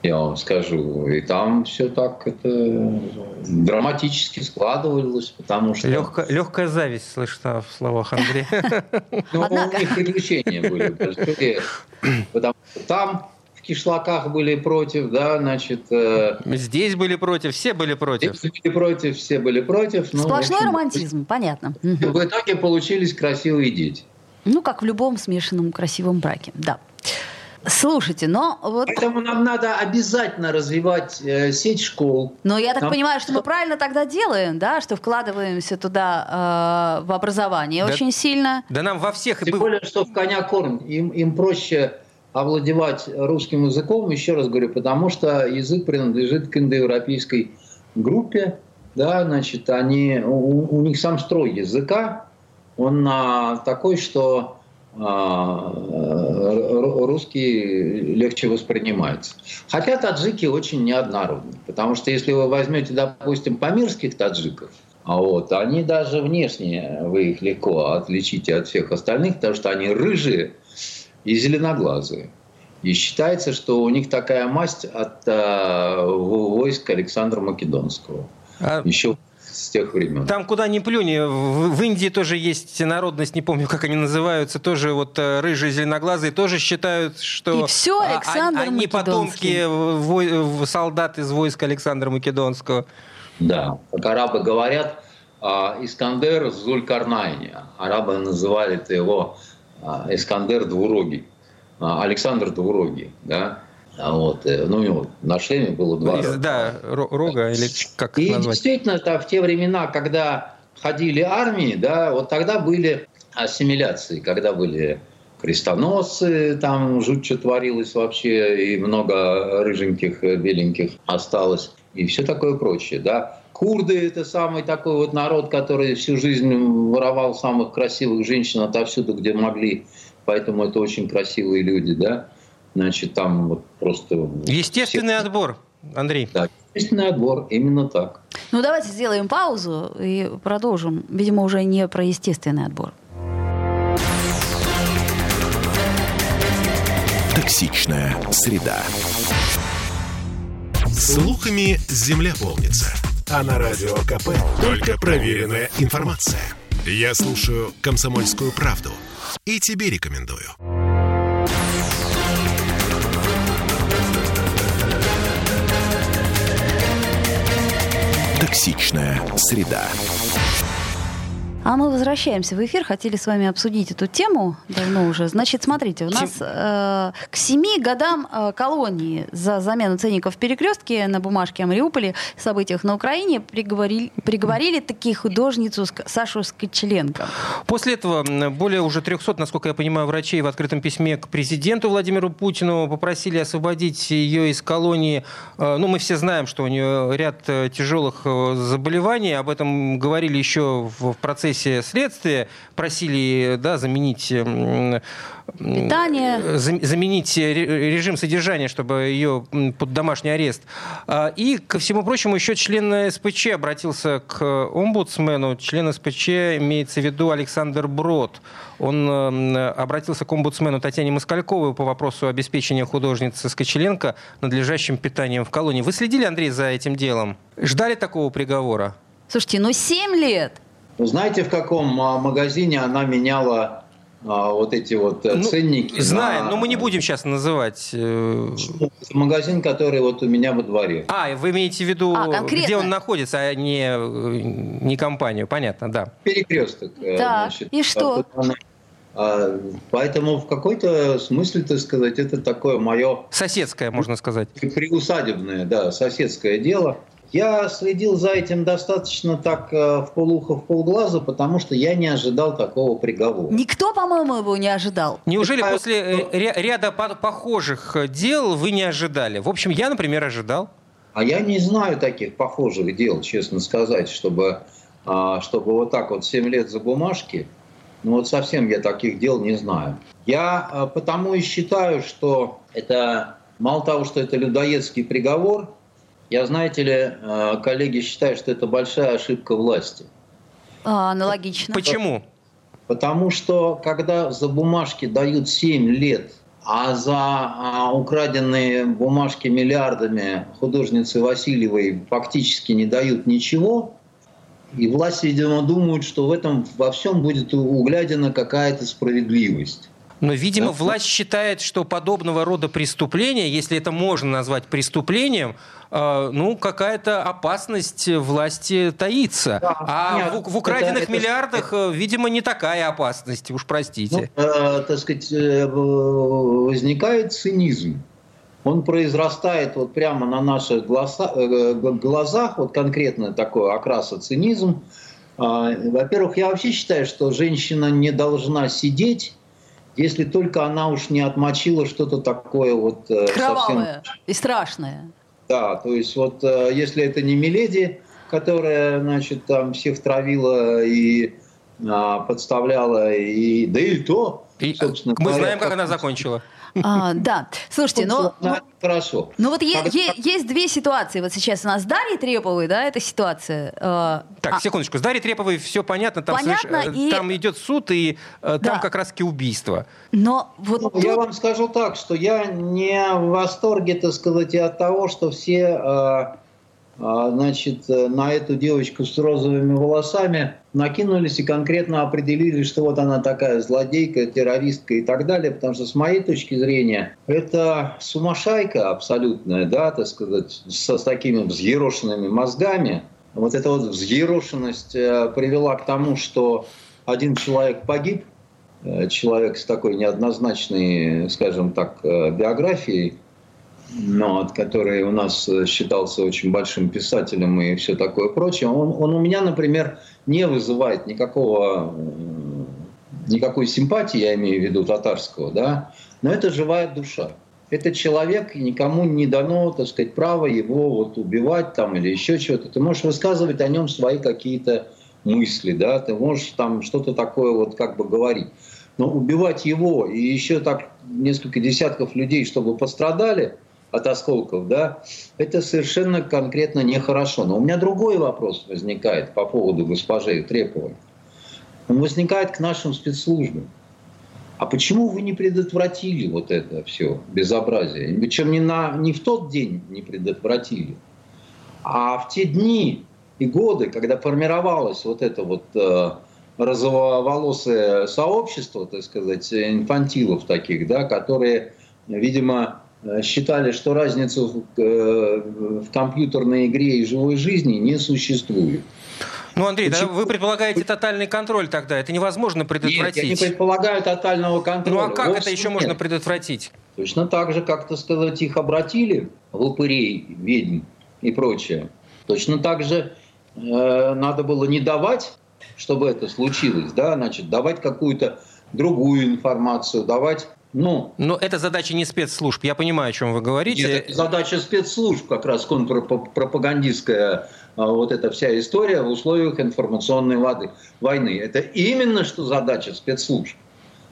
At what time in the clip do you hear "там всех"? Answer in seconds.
349.46-350.02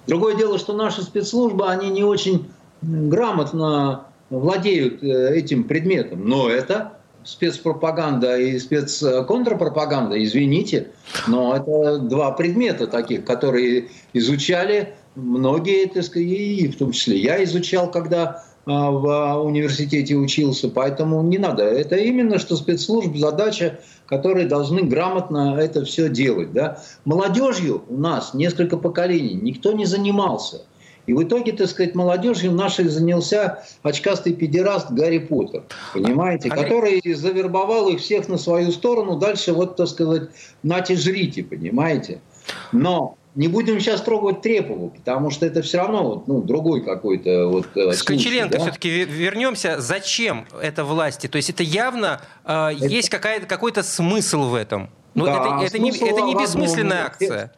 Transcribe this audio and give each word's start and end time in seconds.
Другое 0.07 0.37
дело, 0.37 0.59
что 0.59 0.72
наши 0.72 1.03
спецслужбы, 1.03 1.68
они 1.68 1.90
не 1.90 2.03
очень 2.03 2.50
грамотно 2.81 4.07
владеют 4.31 5.03
э, 5.03 5.35
этим 5.37 5.64
предметом. 5.64 6.27
Но 6.27 6.48
это 6.48 6.94
спецпропаганда 7.24 8.38
и 8.38 8.59
спецконтрпропаганда, 8.59 10.22
извините, 10.24 10.92
но 11.27 11.55
это 11.57 11.98
два 11.98 12.31
предмета 12.31 12.87
таких, 12.87 13.27
которые 13.27 13.88
изучали 14.14 14.94
многие, 15.14 15.87
так 15.87 16.05
сказать, 16.05 16.29
и 16.29 16.68
в 16.68 16.77
том 16.77 16.92
числе 16.92 17.18
я 17.18 17.42
изучал, 17.44 17.90
когда 17.90 18.44
в 18.66 19.42
университете 19.42 20.14
учился, 20.14 20.68
поэтому 20.68 21.22
не 21.22 21.38
надо. 21.38 21.64
Это 21.64 21.96
именно 21.96 22.38
что 22.38 22.57
спецслужб 22.57 23.14
задача, 23.16 23.81
которые 24.07 24.46
должны 24.46 24.83
грамотно 24.83 25.59
это 25.61 25.85
все 25.85 26.09
делать. 26.09 26.53
Да? 26.53 26.83
Молодежью 27.05 27.85
у 27.88 27.96
нас 27.98 28.33
несколько 28.33 28.79
поколений 28.79 29.35
никто 29.35 29.72
не 29.72 29.85
занимался. 29.85 30.62
И 31.07 31.12
в 31.12 31.22
итоге, 31.22 31.53
так 31.53 31.68
сказать, 31.68 31.94
молодежью 31.94 32.53
нашей 32.53 32.88
занялся 32.88 33.62
очкастый 33.83 34.33
педераст 34.33 34.90
Гарри 34.90 35.18
Поттер, 35.18 35.64
понимаете, 35.92 36.48
а 36.48 36.57
который 36.57 37.03
завербовал 37.14 37.90
их 37.90 38.00
всех 38.00 38.29
на 38.29 38.38
свою 38.38 38.72
сторону, 38.72 39.18
дальше 39.18 39.53
вот, 39.53 39.77
так 39.77 39.88
сказать, 39.88 40.31
нате 40.62 40.96
жрите, 40.96 41.44
понимаете. 41.44 42.22
Но 42.72 43.18
не 43.35 43.49
будем 43.49 43.81
сейчас 43.81 44.01
трогать 44.01 44.42
Трепову, 44.42 44.90
потому 44.90 45.31
что 45.31 45.47
это 45.47 45.62
все 45.62 45.79
равно 45.79 46.05
вот, 46.05 46.29
ну, 46.29 46.42
другой 46.42 46.83
какой-то 46.83 47.49
вот 47.49 47.66
э, 47.77 47.92
С 47.92 48.03
Кочеленко 48.03 48.59
да? 48.59 48.61
все-таки 48.61 49.05
вернемся. 49.05 49.81
Зачем 49.81 50.47
это 50.61 50.85
власти? 50.85 51.27
То 51.27 51.37
есть 51.37 51.51
это 51.51 51.62
явно 51.62 52.20
э, 52.44 52.70
это... 52.77 52.87
есть 52.87 53.11
какой-то 53.11 53.83
смысл 53.83 54.44
в 54.44 54.55
этом. 54.55 54.90
Но 55.14 55.27
да, 55.27 55.61
это, 55.62 55.66
это, 55.66 55.79
не, 55.79 55.90
это 55.90 56.20
не 56.23 56.35
бессмысленная 56.35 57.07
акция 57.07 57.53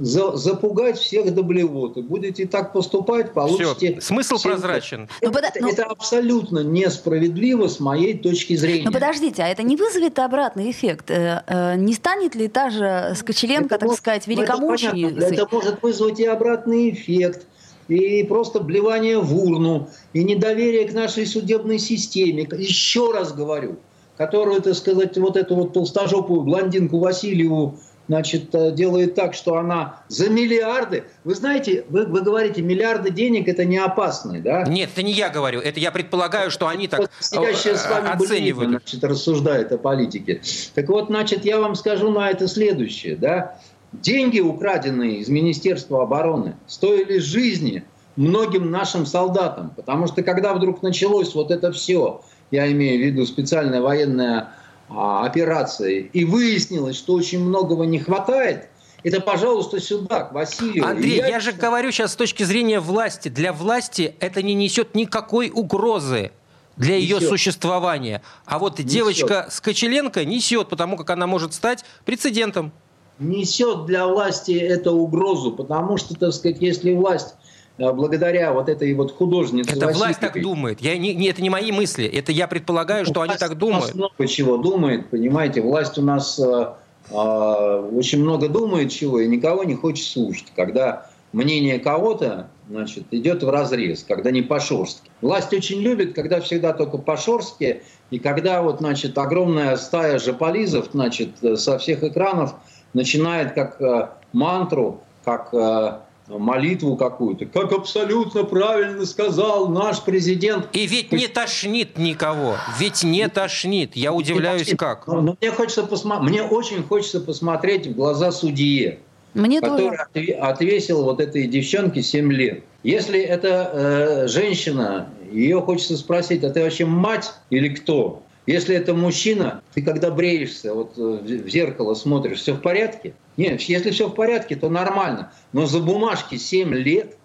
за, 0.00 0.34
запугать 0.36 0.98
всех 0.98 1.32
до 1.34 1.42
блевоты. 1.42 2.02
Будете 2.02 2.46
так 2.46 2.72
поступать, 2.72 3.34
получите... 3.34 3.92
Все. 3.92 4.00
Смысл 4.00 4.38
7... 4.38 4.50
прозрачен. 4.50 5.08
Это, 5.20 5.32
ну, 5.32 5.38
это, 5.38 5.60
ну... 5.60 5.68
это 5.68 5.84
абсолютно 5.84 6.60
несправедливо 6.60 7.68
с 7.68 7.80
моей 7.80 8.16
точки 8.16 8.56
зрения. 8.56 8.84
Ну 8.86 8.92
подождите, 8.92 9.42
а 9.42 9.48
это 9.48 9.62
не 9.62 9.76
вызовет 9.76 10.18
обратный 10.18 10.70
эффект? 10.70 11.10
Э, 11.10 11.42
э, 11.46 11.76
не 11.76 11.92
станет 11.92 12.34
ли 12.34 12.48
та 12.48 12.70
же 12.70 13.14
Скочеленко, 13.14 13.74
это 13.74 13.80
так 13.80 13.88
может, 13.88 13.98
сказать, 13.98 14.26
великомученицей? 14.26 15.18
Это, 15.18 15.34
это 15.34 15.48
может 15.52 15.82
вызвать 15.82 16.18
и 16.18 16.24
обратный 16.24 16.90
эффект 16.90 17.46
и 17.88 18.24
просто 18.24 18.60
блевание 18.60 19.18
в 19.18 19.36
урну, 19.36 19.90
и 20.14 20.24
недоверие 20.24 20.88
к 20.88 20.94
нашей 20.94 21.26
судебной 21.26 21.78
системе. 21.78 22.48
Еще 22.52 23.12
раз 23.12 23.32
говорю, 23.34 23.76
которую, 24.16 24.62
так 24.62 24.74
сказать, 24.74 25.18
вот 25.18 25.36
эту 25.36 25.56
вот 25.56 25.72
толстожопую 25.74 26.42
блондинку 26.42 27.00
Васильеву 27.00 27.78
значит, 28.10 28.52
э, 28.56 28.72
делает 28.72 29.14
так, 29.14 29.34
что 29.34 29.54
она 29.54 30.02
за 30.08 30.28
миллиарды... 30.28 31.04
Вы 31.22 31.36
знаете, 31.36 31.84
вы, 31.88 32.06
вы 32.06 32.22
говорите, 32.22 32.60
миллиарды 32.60 33.12
денег– 33.12 33.46
это 33.48 33.64
не 33.64 33.78
опасно, 33.78 34.40
да? 34.40 34.64
Нет, 34.64 34.90
это 34.92 35.04
не 35.04 35.12
я 35.12 35.28
говорю. 35.28 35.60
Это 35.60 35.78
я 35.78 35.92
предполагаю, 35.92 36.50
что 36.50 36.66
они 36.66 36.88
так 36.88 37.08
сидящая 37.20 37.76
с 37.76 37.88
вами 37.88 38.10
оценивают. 38.10 38.68
Блин, 38.68 38.80
значит, 38.80 39.04
рассуждает 39.04 39.70
о 39.70 39.78
политике. 39.78 40.42
Так 40.74 40.88
вот, 40.88 41.06
значит, 41.06 41.44
я 41.44 41.60
вам 41.60 41.76
скажу 41.76 42.10
на 42.10 42.28
это 42.30 42.48
следующее, 42.48 43.14
да? 43.14 43.60
Деньги, 43.92 44.40
украденные 44.40 45.18
из 45.18 45.28
Министерства 45.28 46.02
обороны, 46.02 46.56
стоили 46.66 47.18
жизни 47.18 47.84
многим 48.16 48.72
нашим 48.72 49.06
солдатам. 49.06 49.70
Потому 49.76 50.08
что 50.08 50.24
когда 50.24 50.52
вдруг 50.54 50.82
началось 50.82 51.32
вот 51.36 51.52
это 51.52 51.70
все, 51.70 52.22
я 52.50 52.70
имею 52.72 53.00
в 53.00 53.06
виду 53.06 53.24
специальная 53.24 53.80
военная 53.80 54.48
операции, 54.90 56.10
и 56.12 56.24
выяснилось, 56.24 56.96
что 56.96 57.14
очень 57.14 57.40
многого 57.40 57.84
не 57.84 57.98
хватает, 57.98 58.68
это, 59.02 59.20
пожалуйста, 59.20 59.80
сюда, 59.80 60.24
к 60.24 60.32
Василию. 60.32 60.84
Андрей, 60.84 61.16
я... 61.16 61.28
я 61.28 61.40
же 61.40 61.52
говорю 61.52 61.90
сейчас 61.90 62.12
с 62.12 62.16
точки 62.16 62.42
зрения 62.42 62.80
власти. 62.80 63.28
Для 63.28 63.52
власти 63.52 64.14
это 64.20 64.42
не 64.42 64.54
несет 64.54 64.94
никакой 64.94 65.50
угрозы 65.50 66.32
для 66.76 66.96
несет. 66.96 67.22
ее 67.22 67.28
существования. 67.28 68.22
А 68.44 68.58
вот 68.58 68.78
несет. 68.78 68.90
девочка 68.90 69.46
Скочеленко 69.50 70.24
несет, 70.24 70.68
потому 70.68 70.96
как 70.96 71.10
она 71.10 71.26
может 71.26 71.54
стать 71.54 71.84
прецедентом. 72.04 72.72
Несет 73.18 73.86
для 73.86 74.06
власти 74.06 74.52
эту 74.52 74.92
угрозу, 74.92 75.52
потому 75.52 75.96
что, 75.96 76.14
так 76.14 76.32
сказать, 76.32 76.58
если 76.60 76.92
власть 76.92 77.34
благодаря 77.78 78.52
вот 78.52 78.68
этой 78.68 78.92
вот 78.94 79.16
художнице. 79.16 79.74
Это 79.74 79.88
власть 79.88 80.20
так 80.20 80.40
думает. 80.40 80.80
Я 80.80 80.96
не, 80.98 81.14
не, 81.14 81.28
это 81.28 81.42
не 81.42 81.50
мои 81.50 81.72
мысли. 81.72 82.04
Это 82.06 82.32
я 82.32 82.46
предполагаю, 82.46 83.04
что 83.04 83.20
власть 83.20 83.30
они 83.30 83.38
так 83.38 83.56
думают. 83.56 83.94
Власть 83.94 83.94
много 83.94 84.26
чего 84.28 84.56
думает, 84.58 85.08
понимаете. 85.10 85.62
Власть 85.62 85.96
у 85.98 86.02
нас 86.02 86.38
э, 86.38 86.72
э, 87.10 87.14
очень 87.14 88.22
много 88.22 88.48
думает 88.48 88.90
чего 88.90 89.20
и 89.20 89.26
никого 89.26 89.64
не 89.64 89.74
хочет 89.74 90.06
слушать. 90.06 90.46
Когда 90.54 91.06
мнение 91.32 91.78
кого-то 91.78 92.48
значит, 92.68 93.04
идет 93.10 93.42
в 93.42 93.50
разрез, 93.50 94.04
когда 94.06 94.30
не 94.30 94.42
по-шорстке. 94.42 95.10
Власть 95.20 95.52
очень 95.52 95.80
любит, 95.80 96.14
когда 96.14 96.40
всегда 96.40 96.72
только 96.72 96.98
по-шорстке, 96.98 97.82
и 98.10 98.18
когда 98.18 98.62
вот, 98.62 98.78
значит, 98.78 99.16
огромная 99.18 99.76
стая 99.76 100.18
жополизов 100.18 100.88
значит, 100.92 101.30
со 101.56 101.78
всех 101.78 102.04
экранов 102.04 102.54
начинает 102.92 103.52
как 103.52 103.80
э, 103.80 104.08
мантру, 104.32 105.00
как 105.24 105.52
э, 105.52 105.98
молитву 106.38 106.96
какую-то, 106.96 107.46
как 107.46 107.72
абсолютно 107.72 108.44
правильно 108.44 109.04
сказал 109.06 109.68
наш 109.68 110.02
президент. 110.02 110.68
И 110.72 110.86
ведь 110.86 111.12
не 111.12 111.26
тошнит 111.26 111.98
никого, 111.98 112.56
ведь 112.78 113.02
не 113.02 113.28
тошнит. 113.28 113.96
Я 113.96 114.12
удивляюсь, 114.12 114.74
как. 114.76 115.06
Но, 115.06 115.20
но 115.20 115.36
мне, 115.40 115.50
хочется 115.50 115.82
посма... 115.82 116.20
мне 116.20 116.42
очень 116.42 116.82
хочется 116.82 117.20
посмотреть 117.20 117.86
в 117.86 117.94
глаза 117.94 118.32
судье, 118.32 118.98
мне 119.34 119.60
который 119.60 119.96
тоже. 120.14 120.32
отвесил 120.32 121.04
вот 121.04 121.20
этой 121.20 121.46
девчонке 121.46 122.02
7 122.02 122.32
лет. 122.32 122.62
Если 122.82 123.20
это 123.20 123.70
э, 123.72 124.28
женщина, 124.28 125.08
ее 125.30 125.60
хочется 125.60 125.96
спросить, 125.96 126.44
а 126.44 126.50
ты 126.50 126.62
вообще 126.62 126.86
мать 126.86 127.32
или 127.50 127.68
кто? 127.68 128.22
Если 128.46 128.74
это 128.74 128.94
мужчина, 128.94 129.62
ты 129.74 129.82
когда 129.82 130.10
бреешься, 130.10 130.74
вот 130.74 130.94
э, 130.96 131.00
в 131.00 131.48
зеркало 131.48 131.94
смотришь, 131.94 132.38
все 132.40 132.54
в 132.54 132.60
порядке? 132.60 133.14
Нет, 133.36 133.60
если 133.62 133.90
все 133.90 134.08
в 134.08 134.14
порядке, 134.14 134.56
то 134.56 134.68
нормально. 134.68 135.32
Но 135.52 135.66
за 135.66 135.80
бумажки 135.80 136.36
7 136.36 136.74
лет, 136.74 137.16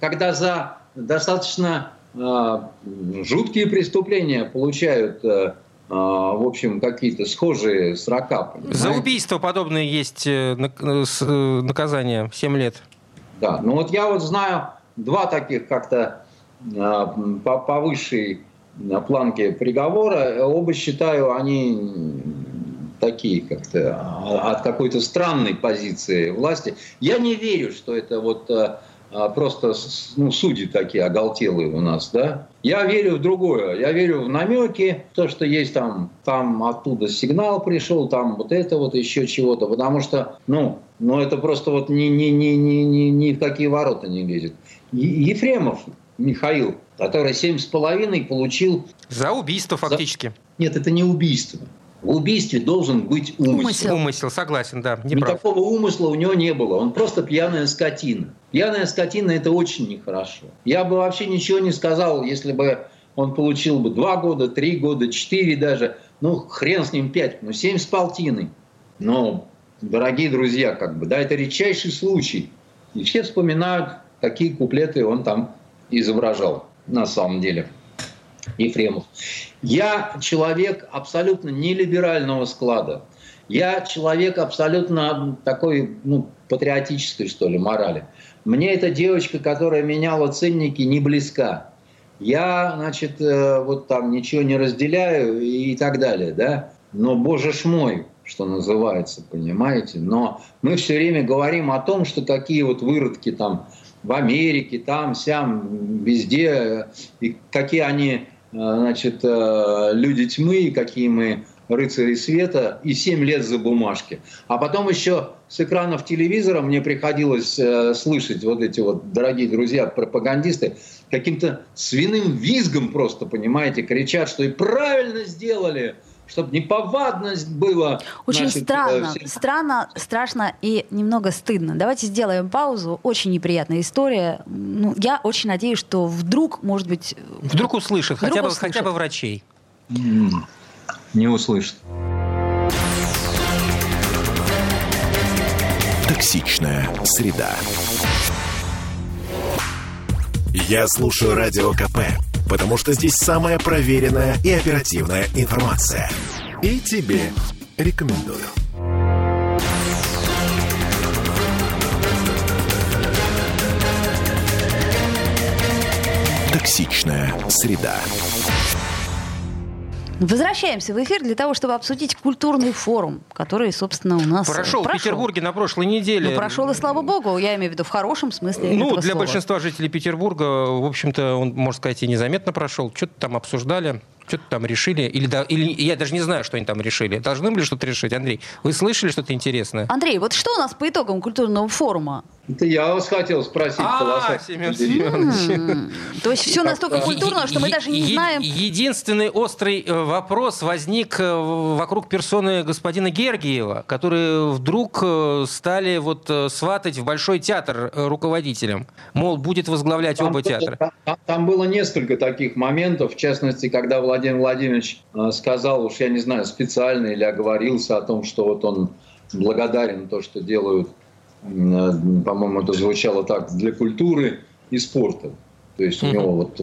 когда 0.00 0.32
за 0.32 0.78
достаточно 0.94 1.92
э, 2.14 2.60
жуткие 3.22 3.68
преступления 3.68 4.44
получают, 4.44 5.24
э, 5.24 5.28
э, 5.28 5.54
в 5.88 6.46
общем, 6.46 6.80
какие-то 6.80 7.24
схожие 7.24 7.96
срока. 7.96 8.42
Понимаете? 8.44 8.78
За 8.78 8.90
убийство 8.90 9.38
подобные 9.38 9.90
есть 9.90 10.26
э, 10.26 10.54
наказание 10.54 12.30
7 12.32 12.56
лет. 12.56 12.82
Да, 13.40 13.60
ну 13.62 13.74
вот 13.74 13.90
я 13.90 14.08
вот 14.08 14.22
знаю 14.22 14.68
два 14.96 15.26
таких 15.26 15.68
как-то 15.68 16.24
по, 16.64 17.58
по 17.58 17.80
высшей 17.80 18.40
планке 19.06 19.52
приговора. 19.52 20.44
Оба 20.44 20.72
считаю, 20.72 21.34
они 21.34 22.22
такие 23.00 23.42
как-то 23.42 23.98
а, 24.00 24.52
от 24.52 24.62
какой-то 24.62 25.00
странной 25.00 25.54
позиции 25.54 26.30
власти. 26.30 26.74
Я 27.00 27.18
не 27.18 27.34
верю, 27.34 27.72
что 27.72 27.94
это 27.94 28.20
вот 28.20 28.50
а, 28.50 28.80
а, 29.14 29.28
просто 29.28 29.74
ну, 30.16 30.32
судьи 30.32 30.66
такие 30.66 31.04
оголтелые 31.04 31.68
у 31.68 31.80
нас, 31.80 32.10
да. 32.12 32.48
Я 32.62 32.84
верю 32.84 33.16
в 33.16 33.20
другое. 33.20 33.78
Я 33.78 33.92
верю 33.92 34.22
в 34.22 34.28
намеки, 34.28 35.04
то, 35.14 35.28
что 35.28 35.44
есть 35.44 35.74
там, 35.74 36.10
там 36.24 36.62
оттуда 36.64 37.08
сигнал 37.08 37.62
пришел, 37.62 38.08
там 38.08 38.36
вот 38.36 38.50
это 38.50 38.76
вот 38.76 38.94
еще 38.94 39.26
чего-то, 39.26 39.66
потому 39.66 40.00
что, 40.00 40.38
ну, 40.46 40.78
ну 40.98 41.20
это 41.20 41.36
просто 41.36 41.70
вот 41.70 41.88
ни, 41.88 42.04
ни, 42.04 42.30
ни, 42.30 42.54
ни, 42.54 42.82
ни, 42.82 43.10
ни 43.10 43.32
в 43.34 43.38
какие 43.38 43.68
ворота 43.68 44.08
не 44.08 44.24
лезет. 44.24 44.54
Ефремов 44.92 45.80
Михаил, 46.18 46.76
который 46.98 47.34
семь 47.34 47.58
с 47.58 47.66
половиной 47.66 48.22
получил... 48.22 48.86
За 49.08 49.32
убийство 49.32 49.76
фактически. 49.76 50.28
За... 50.28 50.34
Нет, 50.58 50.76
это 50.76 50.90
не 50.90 51.04
убийство. 51.04 51.60
В 52.02 52.10
убийстве 52.16 52.60
должен 52.60 53.08
быть 53.08 53.34
умысел. 53.38 53.60
Умысел, 53.60 53.94
умысел 53.96 54.30
согласен, 54.30 54.82
да. 54.82 55.00
Не 55.04 55.14
Никакого 55.14 55.54
прав. 55.54 55.64
умысла 55.64 56.08
у 56.08 56.14
него 56.14 56.34
не 56.34 56.52
было. 56.52 56.76
Он 56.76 56.92
просто 56.92 57.22
пьяная 57.22 57.66
скотина. 57.66 58.34
Пьяная 58.52 58.84
скотина– 58.84 59.30
это 59.32 59.50
очень 59.50 59.88
нехорошо. 59.88 60.46
Я 60.66 60.84
бы 60.84 60.96
вообще 60.96 61.26
ничего 61.26 61.60
не 61.60 61.72
сказал, 61.72 62.22
если 62.22 62.52
бы 62.52 62.86
он 63.16 63.34
получил 63.34 63.80
бы 63.80 63.90
два 63.90 64.16
года, 64.16 64.48
три 64.48 64.76
года, 64.76 65.10
четыре 65.10 65.56
даже. 65.56 65.96
Ну, 66.20 66.36
хрен 66.36 66.84
с 66.84 66.92
ним 66.92 67.10
пять, 67.10 67.42
ну, 67.42 67.52
семь 67.52 67.78
с 67.78 67.86
полтиной. 67.86 68.50
Но, 68.98 69.48
дорогие 69.80 70.28
друзья, 70.28 70.74
как 70.74 70.98
бы, 70.98 71.06
да, 71.06 71.18
это 71.18 71.34
редчайший 71.34 71.90
случай. 71.90 72.50
И 72.92 73.02
все 73.04 73.22
вспоминают, 73.22 73.94
какие 74.20 74.50
куплеты 74.50 75.06
он 75.06 75.24
там 75.24 75.54
изображал 75.90 76.66
на 76.86 77.06
самом 77.06 77.40
деле. 77.40 77.68
Ефремов. 78.58 79.04
Я 79.62 80.16
человек 80.20 80.86
абсолютно 80.92 81.48
нелиберального 81.48 82.44
склада. 82.44 83.02
Я 83.48 83.82
человек 83.82 84.38
абсолютно 84.38 85.36
такой, 85.44 85.96
ну, 86.04 86.28
патриотической, 86.48 87.28
что 87.28 87.48
ли, 87.48 87.58
морали. 87.58 88.04
Мне 88.44 88.72
эта 88.72 88.90
девочка, 88.90 89.38
которая 89.38 89.82
меняла 89.82 90.28
ценники, 90.28 90.82
не 90.82 91.00
близка. 91.00 91.70
Я, 92.20 92.74
значит, 92.76 93.20
э, 93.20 93.62
вот 93.62 93.86
там 93.86 94.10
ничего 94.10 94.42
не 94.42 94.56
разделяю 94.56 95.40
и 95.40 95.76
так 95.76 95.98
далее, 95.98 96.32
да. 96.32 96.72
Но, 96.92 97.16
боже 97.16 97.52
ж 97.52 97.64
мой, 97.64 98.06
что 98.22 98.46
называется, 98.46 99.22
понимаете. 99.22 99.98
Но 99.98 100.40
мы 100.62 100.76
все 100.76 100.96
время 100.96 101.22
говорим 101.22 101.70
о 101.70 101.80
том, 101.80 102.04
что 102.04 102.22
какие 102.22 102.62
вот 102.62 102.82
выродки 102.82 103.32
там 103.32 103.68
в 104.04 104.12
Америке, 104.12 104.78
там, 104.78 105.14
сям, 105.14 106.04
везде, 106.04 106.86
и 107.20 107.36
какие 107.50 107.80
они 107.80 108.28
Э, 108.54 108.76
значит, 108.78 109.20
э, 109.24 109.90
люди 109.94 110.26
тьмы, 110.26 110.70
какие 110.72 111.08
мы 111.08 111.44
рыцарей 111.68 112.16
света 112.16 112.80
и 112.84 112.94
7 112.94 113.24
лет 113.24 113.44
за 113.44 113.58
бумажки. 113.58 114.20
А 114.46 114.58
потом 114.58 114.88
еще 114.88 115.30
с 115.48 115.60
экранов 115.60 116.04
телевизора 116.04 116.60
мне 116.60 116.80
приходилось 116.80 117.58
э, 117.58 117.94
слышать 117.94 118.44
вот 118.44 118.62
эти 118.62 118.80
вот, 118.80 119.12
дорогие 119.12 119.48
друзья, 119.48 119.86
пропагандисты, 119.86 120.76
каким-то 121.10 121.62
свиным 121.74 122.36
визгом 122.36 122.90
просто, 122.90 123.26
понимаете, 123.26 123.82
кричат, 123.82 124.28
что 124.28 124.44
и 124.44 124.50
правильно 124.50 125.24
сделали, 125.24 125.96
чтобы 126.26 126.56
неповадность 126.56 127.48
было. 127.48 128.00
Очень 128.26 128.48
значит, 128.48 128.62
странно, 128.64 129.12
э, 129.14 129.18
все... 129.18 129.28
странно, 129.28 129.90
страшно 129.94 130.54
и 130.62 130.86
немного 130.90 131.30
стыдно. 131.30 131.74
Давайте 131.74 132.06
сделаем 132.06 132.48
паузу. 132.48 133.00
Очень 133.02 133.32
неприятная 133.32 133.80
история. 133.80 134.42
Ну, 134.46 134.94
я 134.96 135.20
очень 135.22 135.48
надеюсь, 135.48 135.78
что 135.78 136.06
вдруг, 136.06 136.62
может 136.62 136.88
быть... 136.88 137.14
Вдруг 137.40 137.74
услышат, 137.74 138.18
вдруг 138.18 138.30
хотя, 138.30 138.42
бы, 138.42 138.48
услышат. 138.48 138.74
хотя 138.74 138.82
бы 138.84 138.92
врачей. 138.92 139.44
Не 139.88 141.28
услышат. 141.28 141.76
Токсичная 146.08 146.88
среда. 147.04 147.50
Я 150.68 150.86
слушаю 150.88 151.34
Радио 151.34 151.72
КП, 151.72 151.98
потому 152.48 152.76
что 152.76 152.92
здесь 152.92 153.14
самая 153.14 153.58
проверенная 153.58 154.38
и 154.42 154.50
оперативная 154.52 155.26
информация. 155.34 156.10
И 156.62 156.80
тебе 156.80 157.32
рекомендую. 157.76 158.38
Токсичная 166.52 167.34
среда. 167.50 167.96
Возвращаемся 170.20 170.94
в 170.94 171.02
эфир 171.02 171.22
для 171.22 171.34
того, 171.34 171.54
чтобы 171.54 171.74
обсудить 171.74 172.14
культурный 172.14 172.72
форум, 172.72 173.20
который, 173.32 173.72
собственно, 173.72 174.16
у 174.16 174.20
нас 174.20 174.46
прошел, 174.48 174.82
прошел. 174.82 174.98
в 174.98 175.02
Петербурге 175.02 175.42
на 175.42 175.52
прошлой 175.52 175.86
неделе. 175.86 176.30
Ну, 176.30 176.36
прошел, 176.36 176.70
и 176.70 176.74
слава 176.74 177.02
богу, 177.02 177.36
я 177.38 177.54
имею 177.56 177.70
в 177.70 177.74
виду 177.74 177.84
в 177.84 177.88
хорошем 177.88 178.32
смысле 178.32 178.70
Ну, 178.72 178.92
для 178.94 179.02
слова. 179.02 179.18
большинства 179.18 179.58
жителей 179.60 179.88
Петербурга, 179.88 180.42
в 180.42 180.84
общем-то, 180.86 181.34
он, 181.34 181.54
можно 181.54 181.78
сказать, 181.78 182.02
и 182.02 182.08
незаметно 182.08 182.52
прошел. 182.52 182.92
Что-то 182.94 183.12
там 183.18 183.36
обсуждали 183.36 184.00
что-то 184.26 184.44
там 184.48 184.66
решили, 184.66 185.02
или, 185.02 185.26
да, 185.26 185.42
или 185.42 185.64
я 185.82 185.96
даже 185.96 186.14
не 186.14 186.20
знаю, 186.20 186.44
что 186.44 186.56
они 186.56 186.66
там 186.66 186.80
решили. 186.80 187.18
Должны 187.18 187.50
были 187.50 187.64
что-то 187.64 187.86
решить, 187.86 188.12
Андрей? 188.12 188.40
Вы 188.62 188.72
слышали 188.72 189.10
что-то 189.10 189.32
интересное? 189.32 189.86
Андрей, 189.88 190.18
вот 190.18 190.32
что 190.32 190.54
у 190.54 190.58
нас 190.58 190.74
по 190.74 190.88
итогам 190.88 191.20
культурного 191.20 191.68
форума? 191.68 192.24
Это 192.46 192.66
я 192.66 192.92
вас 192.92 193.08
хотел 193.08 193.42
спросить. 193.42 193.80
А, 193.80 194.38
Семен 194.46 194.74
Семенович. 194.74 196.22
То 196.22 196.30
есть 196.30 196.44
все 196.44 196.62
настолько 196.62 197.00
культурно, 197.00 197.46
что 197.46 197.58
мы 197.58 197.70
даже 197.70 197.90
не 197.90 198.02
знаем... 198.02 198.42
Единственный 198.42 199.30
острый 199.30 199.80
э, 199.80 199.92
вопрос 199.92 200.60
возник 200.60 201.18
э, 201.18 201.34
вокруг 201.34 202.08
персоны 202.08 202.62
господина 202.62 203.10
Гергиева, 203.10 203.84
которые 203.86 204.50
вдруг 204.50 204.98
э, 205.02 205.46
стали 205.48 205.96
вот 205.96 206.30
сватать 206.48 206.98
в 206.98 207.04
Большой 207.04 207.38
театр 207.38 207.90
руководителем. 207.94 208.86
Мол, 209.14 209.38
будет 209.38 209.68
возглавлять 209.68 210.20
оба 210.20 210.42
театра. 210.42 210.92
Там 211.26 211.46
было 211.46 211.64
несколько 211.64 212.16
таких 212.16 212.56
моментов, 212.56 213.14
в 213.14 213.16
частности, 213.16 213.68
когда 213.68 214.00
Владимир 214.00 214.13
Владимирович 214.18 215.02
сказал, 215.32 215.84
уж 215.84 215.94
я 216.00 216.08
не 216.08 216.18
знаю, 216.18 216.44
специально 216.44 217.08
или 217.08 217.24
оговорился 217.24 217.96
о 217.96 218.02
том, 218.02 218.24
что 218.24 218.44
вот 218.44 218.64
он 218.64 218.90
благодарен 219.32 220.08
то, 220.08 220.22
что 220.22 220.40
делают 220.40 220.88
Э, 221.44 221.92
по-моему, 222.24 222.62
это 222.62 222.72
звучало 222.72 223.24
так, 223.24 223.50
для 223.52 223.72
культуры 223.72 224.40
и 224.70 224.78
спорта. 224.78 225.30
То 225.76 225.84
есть 225.84 226.02
у 226.02 226.06
него 226.06 226.32
вот 226.32 226.60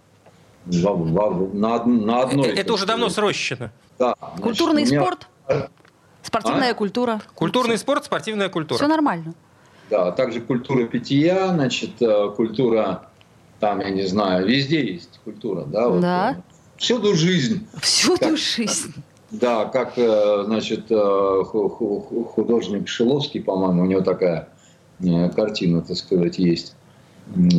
на, 0.65 1.85
на 1.85 2.21
одной... 2.21 2.49
Это, 2.49 2.61
это 2.61 2.73
уже 2.73 2.85
давно 2.85 3.09
срощено. 3.09 3.71
Да. 3.99 4.15
Значит, 4.19 4.43
Культурный 4.43 4.83
меня... 4.85 5.01
спорт? 5.01 5.27
Спортивная 6.23 6.71
а? 6.71 6.73
культура? 6.73 7.21
Культурный 7.35 7.77
спорт, 7.77 8.05
спортивная 8.05 8.49
культура. 8.49 8.77
Все 8.77 8.87
нормально. 8.87 9.33
Да, 9.89 10.11
также 10.11 10.39
культура 10.39 10.85
питья, 10.85 11.49
значит, 11.49 12.01
э, 12.01 12.29
культура, 12.35 13.09
там, 13.59 13.81
я 13.81 13.89
не 13.89 14.03
знаю, 14.07 14.47
везде 14.47 14.93
есть 14.93 15.19
культура, 15.23 15.63
да? 15.65 15.89
Вот, 15.89 16.01
да. 16.01 16.41
Всюду 16.81 17.15
жизнь. 17.15 17.67
Всюду 17.79 18.19
как, 18.19 18.37
жизнь. 18.37 18.93
Да, 19.29 19.65
как, 19.65 19.93
значит, 19.95 20.87
художник 20.87 22.87
Шиловский, 22.87 23.41
по-моему, 23.41 23.83
у 23.83 23.85
него 23.85 24.01
такая 24.01 24.49
Э, 25.03 25.29
картина, 25.29 25.81
так 25.81 25.97
сказать, 25.97 26.37
есть. 26.37 26.75